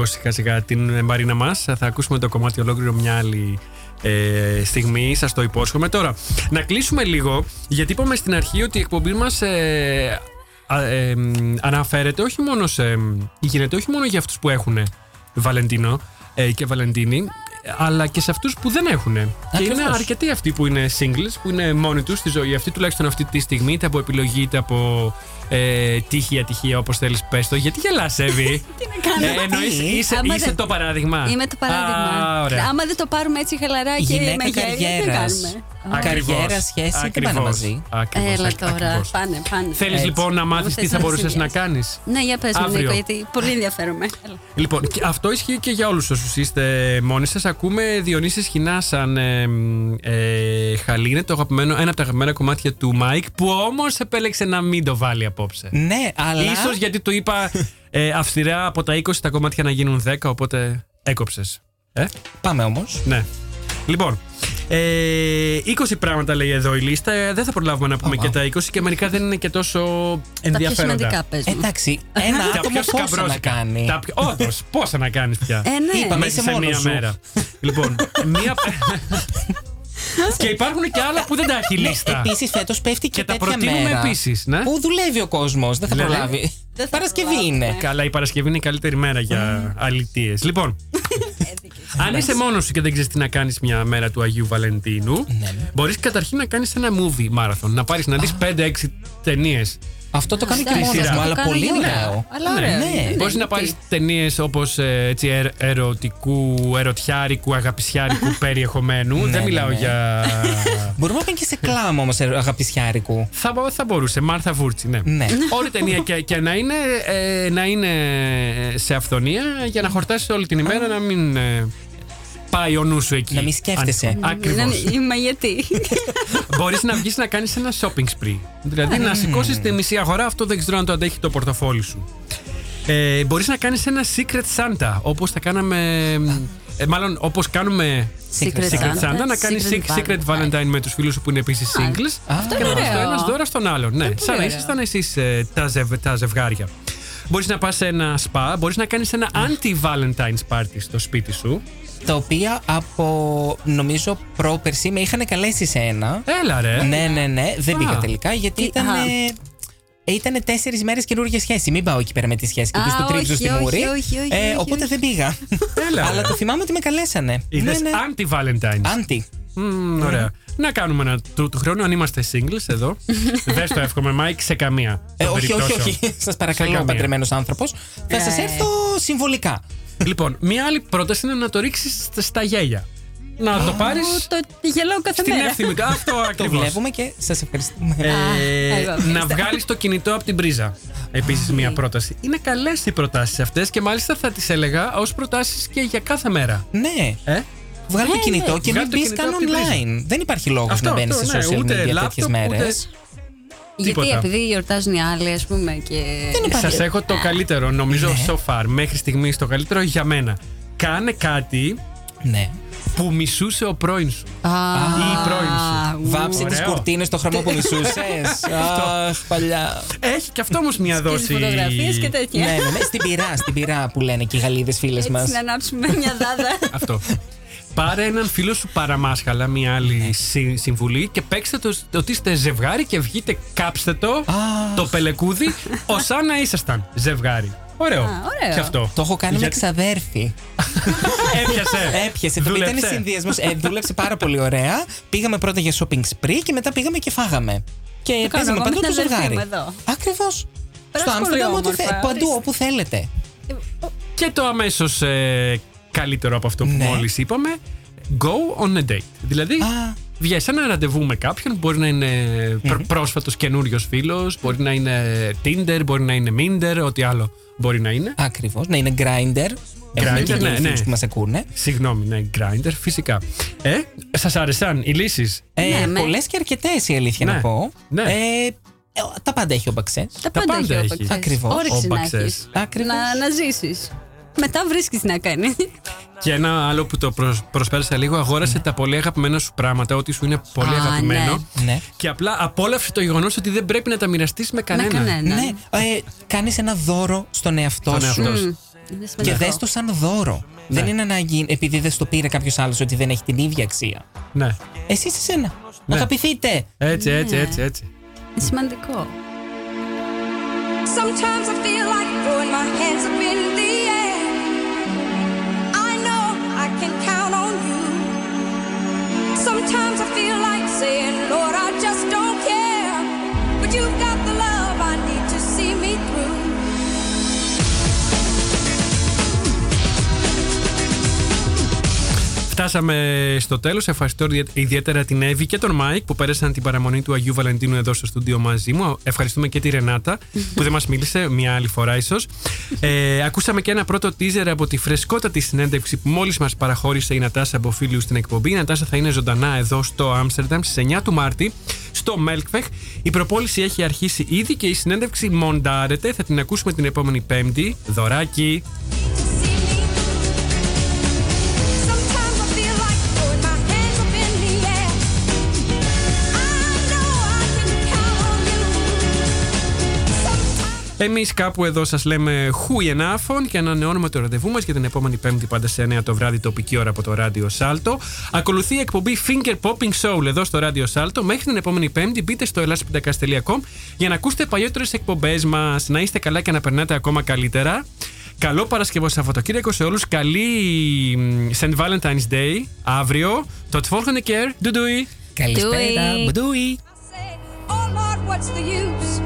[0.00, 1.64] Λίγο σιγά σιγά την Μαρίνα μας.
[1.78, 3.58] Θα ακούσουμε το κομμάτι ολόκληρο μια άλλη
[4.02, 5.14] ε, στιγμή.
[5.14, 5.88] Σας το υπόσχομαι.
[5.88, 6.14] Τώρα,
[6.50, 10.20] να κλείσουμε λίγο, γιατί είπαμε στην αρχή ότι η εκπομπή μας ε,
[10.66, 12.98] α, ε, μ, αναφέρεται όχι μόνο σε.
[13.40, 14.78] γίνεται όχι μόνο για αυτούς που έχουν
[15.34, 16.00] Βαλεντίνο
[16.34, 17.28] ε, και Βαλεντίνη,
[17.76, 19.14] αλλά και σε αυτούς που δεν έχουν.
[19.14, 19.20] Και
[19.62, 19.94] είναι Ακριβώς.
[19.94, 23.40] αρκετοί αυτοί που είναι singles, που είναι μόνοι τους στη ζωή αυτή, τουλάχιστον αυτή τη
[23.40, 25.14] στιγμή, είτε από επιλογή είτε από
[25.52, 27.56] ε, τύχη ή ατυχία, όπως θέλεις πες το.
[27.56, 28.44] Γιατί γελάς, Εύη;
[28.78, 29.40] Τι να κάνω.
[29.40, 31.26] Ε, εννοείς, είσαι, Άμα είσαι δεν- το παράδειγμα.
[31.30, 32.26] Είμαι το παράδειγμα.
[32.26, 32.64] Α, ωραία.
[32.70, 35.32] Άμα δεν το πάρουμε έτσι χαλαρά και Γυναίκα με γέλια, τι καριέρας.
[35.32, 36.36] κάνουμε; Ακριβώς.
[36.36, 37.32] Καριέρα, σχέση, δεν Ακριβώς.
[37.32, 37.82] πάνε μαζί.
[37.90, 38.72] Ακριβώς, Έλα ακ- τώρα.
[38.72, 39.10] ακριβώς.
[39.10, 39.68] Πάνε, πάνε.
[39.72, 40.06] Θέλεις Έτσι.
[40.06, 41.60] λοιπόν να μάθεις τι θες θα να μπορούσες να συνδυάσεις.
[41.60, 42.80] κάνεις; Ναι, για πες μου, Αύριο.
[42.80, 44.06] Νίκο, γιατί πολύ ενδιαφέρομαι.
[44.26, 44.34] Έλα.
[44.54, 46.64] Λοιπόν, και αυτό ισχύει και για όλους όσους είστε
[47.02, 47.44] μόνοι σας.
[47.44, 51.10] Ακούμε Διονύσης Σχοινά σαν ε, μ, ε, Χαλί.
[51.10, 54.84] Είναι το αγαπημένο, ένα από τα αγαπημένα κομμάτια του Μάικ που όμως επέλεξε να μην
[54.84, 55.68] το βάλει απόψε.
[55.72, 56.42] Ναι, αλλά.
[56.52, 57.50] Ίσως γιατί του είπα
[57.90, 61.60] ε, αυστηρά από τα 20 τα κομμάτια να γίνουν 10, οπότε έκοψες.
[61.92, 62.04] Ε,
[62.40, 63.00] Πάμε όμως.
[63.04, 63.24] ναι.
[63.86, 64.18] Λοιπόν,
[64.68, 67.12] ε, 20 πράγματα λέει εδώ η λίστα.
[67.12, 68.30] Ε, Δεν θα προλάβουμε να πούμε Ω, και ω.
[68.30, 70.92] τα 20 και μερικά δεν είναι και τόσο Τα πιο ενδιαφέροντα.
[70.98, 71.54] σημαντικά πες μου.
[71.58, 73.50] Εντάξει, ένα Τα άτομο πιο πόσα να σκαμπρόζικα.
[73.50, 74.14] κάνει; Τα πιο...
[74.16, 75.98] Όντως, πόσα να κάνεις πια; Ε, ναι.
[76.04, 76.88] Είπαμε, Μέσα είσαι σε μόνος μία σου.
[76.88, 77.14] μέρα.
[77.60, 77.96] λοιπόν,
[78.34, 78.54] μία...
[80.36, 82.22] και υπάρχουν και άλλα που δεν τα έχει λίστα.
[82.26, 84.58] Επίσης, φέτος πέφτει και, Και τα τέτοια προτείνουμε μέρα επίσης, ναι.
[84.62, 85.78] Που δουλεύει ο κόσμος.
[85.78, 86.52] Δεν θα Δηλαδή; προλάβει.
[86.74, 87.64] Δεν θα Παρασκευή προλάβουμε.
[87.66, 87.76] είναι.
[87.80, 90.44] Καλά, η Παρασκευή είναι η καλύτερη μέρα για αλητίες.
[90.44, 90.76] Λοιπόν,
[91.96, 95.26] αν είσαι μόνος σου και δεν ξέρεις τι να κάνεις μια μέρα του Αγίου Βαλεντίνου,
[95.40, 95.54] Ναι.
[95.74, 97.70] μπορείς καταρχήν να κάνεις ένα movie marathon.
[97.70, 98.70] Να πάρεις να δεις 5-6
[99.22, 99.78] ταινίες
[100.10, 101.10] Αυτό το κάνω και Εντάξει, μόνο σειρά.
[101.12, 101.88] μου, το αλλά κάνω πολύ γενικά.
[102.08, 102.24] ωραίο.
[102.28, 102.68] Αλλά ωραίο.
[102.78, 102.84] Ναι.
[103.00, 103.46] είναι, Μπορείς να γιατί.
[103.54, 104.78] πάρεις ταινίες όπως
[105.58, 109.16] ερωτικού, ερωτιάρικου, αγαπησιάρικου περιεχομένου.
[109.16, 109.74] Ναι, Δεν ναι, μιλάω ναι.
[109.74, 110.24] για.
[110.96, 113.28] Μπορούμε να πάμε και σε κλάμ όμως, αγαπησιάρικου.
[113.30, 114.20] θα, μπο- θα μπορούσε.
[114.20, 115.00] Μάρθα Βούρτσι, ναι.
[115.04, 115.26] Ναι.
[115.58, 116.74] Όλη ταινία και, και να, είναι,
[117.06, 117.88] ε, να είναι
[118.74, 121.66] σε αυθονία για να χορτάσει όλη την ημέρα, να μην ε,
[122.50, 123.34] πάει ο νους σου εκεί.
[123.34, 124.16] Να μην σκέφτεσαι.
[124.20, 124.56] Ακριβώς.
[124.84, 125.64] Ναι, Μα γιατί;
[126.56, 128.38] Μπορείς να βγεις να κάνεις ένα shopping spree.
[128.62, 132.08] Δηλαδή να σηκώσεις τη μισή αγορά, αυτό δεν ξέρω αν το αντέχει το πορτοφόλι σου.
[132.86, 136.12] Ε, Μπορείς να κάνεις ένα secret Santa, όπως θα κάναμε.
[136.76, 138.08] Ε, μάλλον όπως κάνουμε
[138.40, 141.38] Secret Secret Santa, Santa, να κάνεις Secret secret Valentine με τους φίλους σου που είναι
[141.38, 142.18] επίσης singles.
[142.26, 143.08] Αυτό και είναι να δώσει το ωραίο.
[143.10, 143.96] ένας δώρα στον άλλον.
[143.96, 144.46] Ναι, σαν να ωραίο.
[144.46, 145.04] ήσασταν εσεί
[145.54, 146.68] τα, ζευ, τα ζευγάρια.
[147.30, 151.62] Μπορείς να πας σε ένα spa, μπορείς να κάνεις ένα anti-Valentine's party στο σπίτι σου.
[152.06, 156.22] Τα οποία από νομίζω πρόπερση με είχαν καλέσει σε ένα.
[156.42, 156.82] Έλα ρε.
[156.82, 157.54] Ναι, ναι, ναι.
[157.58, 157.78] Δεν Α.
[157.78, 158.88] πήγα τελικά γιατί Τι- ήταν.
[158.88, 158.94] α.
[160.04, 161.70] Ήταν τέσσερις μέρες καινούργια σχέση.
[161.70, 163.62] Μην πάω εκεί πέρα με τη σχέση και Α, πεις το τρίψω όχι, στη όχι,
[163.62, 163.76] μούρη.
[163.82, 164.86] όχι, όχι, Ε, όχι, οπότε όχι.
[164.86, 165.36] δεν πήγα.
[165.90, 166.28] Έλα, Αλλά ρε.
[166.28, 167.42] το θυμάμαι ότι με καλέσανε.
[167.48, 167.96] Είδες Ναι, ναι.
[168.06, 168.80] anti-Valentine's.
[168.92, 169.24] Anti.
[169.54, 170.30] Μμμ, ωραία.
[170.56, 172.96] Να κάνουμε ένα του, του χρόνου αν είμαστε singles εδώ.
[173.54, 175.00] Δεν στο εύχομαι, Μάικ, σε καμία.
[175.16, 175.88] Ε, των όχι, όχι, περιπτώσεων.
[175.88, 175.98] όχι.
[176.24, 176.86] Σας Σε παρακαλώ, καμία.
[176.86, 177.74] παντρεμένο άνθρωπος.
[178.08, 178.42] Θα σας Ε.
[178.42, 178.66] έρθω
[178.98, 179.62] συμβολικά.
[180.06, 182.86] Λοιπόν, μία άλλη πρόταση είναι να το ρίξεις στα γέλια.
[183.38, 185.48] Να το πάρεις Ω, Το γελάω κάθε στην μέρα.
[185.48, 185.74] εύθυμη.
[185.82, 186.58] Αυτό Το ακριβώς.
[186.60, 187.96] βλέπουμε και σας ευχαριστούμε.
[187.98, 188.96] Ε, εγώ.
[189.12, 190.76] να βγάλεις το κινητό από την πρίζα.
[191.10, 192.16] Επίσης, μία πρόταση.
[192.20, 196.28] Είναι καλές οι προτάσεις αυτές και μάλιστα θα τις έλεγα ως προτάσεις και για κάθε
[196.28, 196.66] μέρα.
[196.70, 197.16] Ναι.
[197.24, 197.40] Ε;
[197.90, 198.58] Βγάλει το Ε, κινητό ναι.
[198.58, 200.00] και Βγάλε μην το μπεις κινητό καν από την πρίζα.
[200.00, 200.04] online.
[200.06, 202.88] Δεν υπάρχει λόγος Αυτό, να μπαίνεις αυτό, σε ναι, social ούτε media τέτοιες laptop, μέρες.
[202.88, 202.98] ούτε-
[203.76, 204.16] Γιατί Τίποτα.
[204.16, 205.72] επειδή γιορτάζουν οι άλλοι, ας πούμε.
[205.88, 206.02] Και...
[206.32, 206.66] Δεν υπάρχει.
[206.70, 208.24] Σας έχω το καλύτερο, νομίζω, Ναι.
[208.26, 210.36] so far, μέχρι στιγμής το καλύτερο για μένα.
[210.76, 211.78] Κάνε κάτι
[212.22, 212.48] Ναι.
[212.96, 214.22] που μισούσε ο πρώην σου.
[214.40, 214.50] Α,
[214.98, 216.10] Ή η πρώην σου.
[216.10, 216.72] Βάψε τις Ωραίο.
[216.72, 217.94] κουρτίνες στο χρώμα που μισούσες.
[219.08, 219.82] Αχ, παλιά.
[220.00, 221.32] Έχει και αυτό όμως μια Σκίζεις δόση.
[221.32, 222.44] φωτογραφίες και τέτοια.
[222.44, 222.80] Ναι, ναι, ναι.
[222.84, 225.30] Στην πυρά, στην πυρά που λένε και οι Γαλλίδες φίλες Έτσι μας.
[225.30, 226.58] να ανάψουμε μια δάδα.
[226.72, 227.00] Αυτό.
[227.86, 232.84] Πάρε έναν φίλο σου παραμάσχαλα, μια άλλη συ- συμβουλή και παίξτε το ότι είστε ζευγάρι
[232.84, 234.24] και βγείτε, κάψτε το,
[234.76, 235.54] το πελεκούδι,
[235.86, 237.52] ω αν να ήσασταν ζευγάρι.
[237.76, 238.02] Ωραίο.
[238.02, 238.54] Α, ωραίο.
[238.54, 238.90] Και αυτό.
[238.94, 240.32] Το έχω κάνει με Γιατί- ξαδέρφη.
[241.44, 241.90] Έπιασε.
[242.06, 242.40] Έπιασε.
[242.40, 242.94] Το οποίο ήταν Δούλεψε.
[242.94, 243.36] συνδυασμός.
[243.38, 244.84] Ε, δούλεψε πάρα πολύ ωραία.
[245.10, 247.64] Πήγαμε πρώτα για shopping spree και μετά πήγαμε και φάγαμε.
[248.02, 249.34] Και κάνω παίζαμε εγώ παντού με το την αδερφή ζευγάρι.
[249.34, 249.74] μου εδώ.
[249.84, 250.46] Ακριβώς.
[250.92, 252.34] Περάσει Στο πολύ Άμστερνταμ, ό,τι όμορφα, θε- παντού ορίστε.
[252.36, 253.08] όπου θέλετε.
[254.14, 255.02] Και το αμέσως
[255.90, 256.84] καλύτερο από αυτό που Ναι.
[256.84, 257.48] μόλις είπαμε.
[258.18, 258.98] Go on a date.
[259.22, 259.94] Δηλαδή, Α.
[260.18, 261.56] βγες ένα ραντεβού με κάποιον.
[261.56, 262.08] Μπορεί να είναι
[262.62, 265.04] προ- πρόσφατος καινούριος φίλος, μπορεί να είναι
[265.44, 268.14] Tinder, μπορεί να είναι Minder, ό,τι άλλο μπορεί να είναι.
[268.18, 268.68] Ακριβώς.
[268.68, 269.50] Να είναι grinder.
[269.94, 270.72] Έχουμε και Grindr, ναι, ναι, ναι.
[270.82, 271.44] που μας ακούνε.
[271.52, 273.20] Συγγνώμη, ναι, Grindr, φυσικά.
[273.62, 273.70] Ε,
[274.10, 276.00] σας άρεσαν οι λύσεις; Ε, Ναι, με.
[276.00, 277.32] Πολλές και αρκετές η αλήθεια Ναι.
[277.32, 277.72] να πω.
[277.88, 278.02] Ναι.
[278.02, 278.06] Ε,
[278.92, 280.06] ε, τα πάντα έχει ο Μπαξές.
[280.22, 280.92] Τα πάντα πάντα έχει έχει.
[280.92, 281.16] όπαξες.
[281.16, 281.54] Ακριβώς.
[281.54, 282.20] Όρεξη να Όμπαξες.
[282.22, 282.48] έχεις.
[282.52, 282.92] Ακριβώς.
[282.92, 283.90] Να, να ζήσεις.
[284.38, 285.56] Μετά βρίσκεις τι να κάνει.
[286.22, 290.12] Και ένα άλλο που το προσ- προσπέρασα λίγο, αγόρασε τα πολύ αγαπημένα σου πράγματα, ό,τι
[290.12, 291.46] σου είναι πολύ Α, αγαπημένο.
[291.64, 291.80] Ναι.
[291.96, 294.88] Και απλά απόλαυσε το γεγονός ότι δεν πρέπει να τα μοιραστείς με Με κανένα.
[294.88, 295.34] κανένα.
[295.34, 298.20] Ναι, ε, κάνεις ένα δώρο στον εαυτό Στον σου.
[298.22, 298.44] εαυτό σου.
[298.92, 299.36] Είναι Και σημαντικό.
[299.36, 300.42] δες το σαν δώρο.
[300.68, 300.80] Ναι.
[300.80, 304.04] Δεν είναι ανάγκη επειδή δεν στο πήρε κάποιος άλλος ότι δεν έχει την ίδια αξία.
[304.32, 304.56] Ναι.
[304.86, 305.52] Εσύ σε σένα.
[305.86, 305.94] Ναι.
[305.96, 306.64] Αγαπηθείτε.
[306.78, 307.40] Έτσι, έτσι, Ναι.
[307.40, 307.82] έτσι, έτσι.
[308.36, 309.06] Είναι σημαντικό.
[310.96, 313.69] Sometimes I feel like throwing my hands up in the
[319.36, 323.60] Sometimes I feel like saying, Lord, I just don't care.
[323.60, 324.09] But you've got
[332.60, 333.88] Φτάσαμε στο τέλος.
[333.88, 337.92] Ευχαριστώ ιδιαίτερα την Εύη και τον Μάικ που πέρασαν την παραμονή του Αγίου Βαλεντίνου εδώ
[337.92, 338.98] στο στούντιο μαζί μου.
[339.02, 340.18] Ευχαριστούμε και τη Ρενάτα
[340.54, 342.26] που δεν μας μίλησε μια άλλη φορά ίσως.
[342.80, 347.18] Ε, ακούσαμε και ένα πρώτο teaser από τη φρεσκότατη συνέντευξη που μόλις μας παραχώρησε η
[347.18, 348.50] Νατάσα Μποφίλιου στην εκπομπή.
[348.50, 351.52] Η Νατάσα θα είναι ζωντανά εδώ στο Άμστερνταμ στις 9 του Μάρτη
[351.90, 352.66] στο Melkweg.
[353.02, 356.12] Η προπώληση έχει αρχίσει ήδη και η συνέντευξη μοντάρεται.
[356.12, 357.76] Θα την ακούσουμε την επόμενη Πέμπτη.
[357.86, 358.62] Δωράκι.
[371.02, 375.46] Εμείς κάπου εδώ σας λέμε χούιενάφων και ανανεώνουμε το ραντεβού μας για την επόμενη Πέμπτη
[375.46, 377.98] πάντα σε 9 το βράδυ τοπική ώρα από το ράδιο Σάλτο.
[378.32, 381.24] Ακολουθεί η εκπομπή Finger Popping Soul εδώ στο ράδιο Σάλτο.
[381.24, 383.60] Μέχρι την επόμενη Πέμπτη μπείτε στο ελλάσπιντακast.com
[383.96, 385.88] για να ακούσετε παλιότερες εκπομπές μας.
[385.88, 387.86] Να είστε καλά και να περνάτε ακόμα καλύτερα.
[388.38, 390.08] Καλό Παρασκευό Σαββατοκύριακο σε όλους.
[390.08, 390.46] Καλή
[391.16, 391.76] μ, St.
[391.76, 393.46] Valentine's Day αύριο.
[393.70, 394.64] Το volgende keer.
[394.64, 395.06] Doei doei.
[395.34, 395.72] Καλησπέρα.
[395.72, 396.24] Doei.
[396.24, 396.78] Μπουντούι.
[397.12, 397.38] say,
[397.68, 399.20] Oh Lord, what's the use?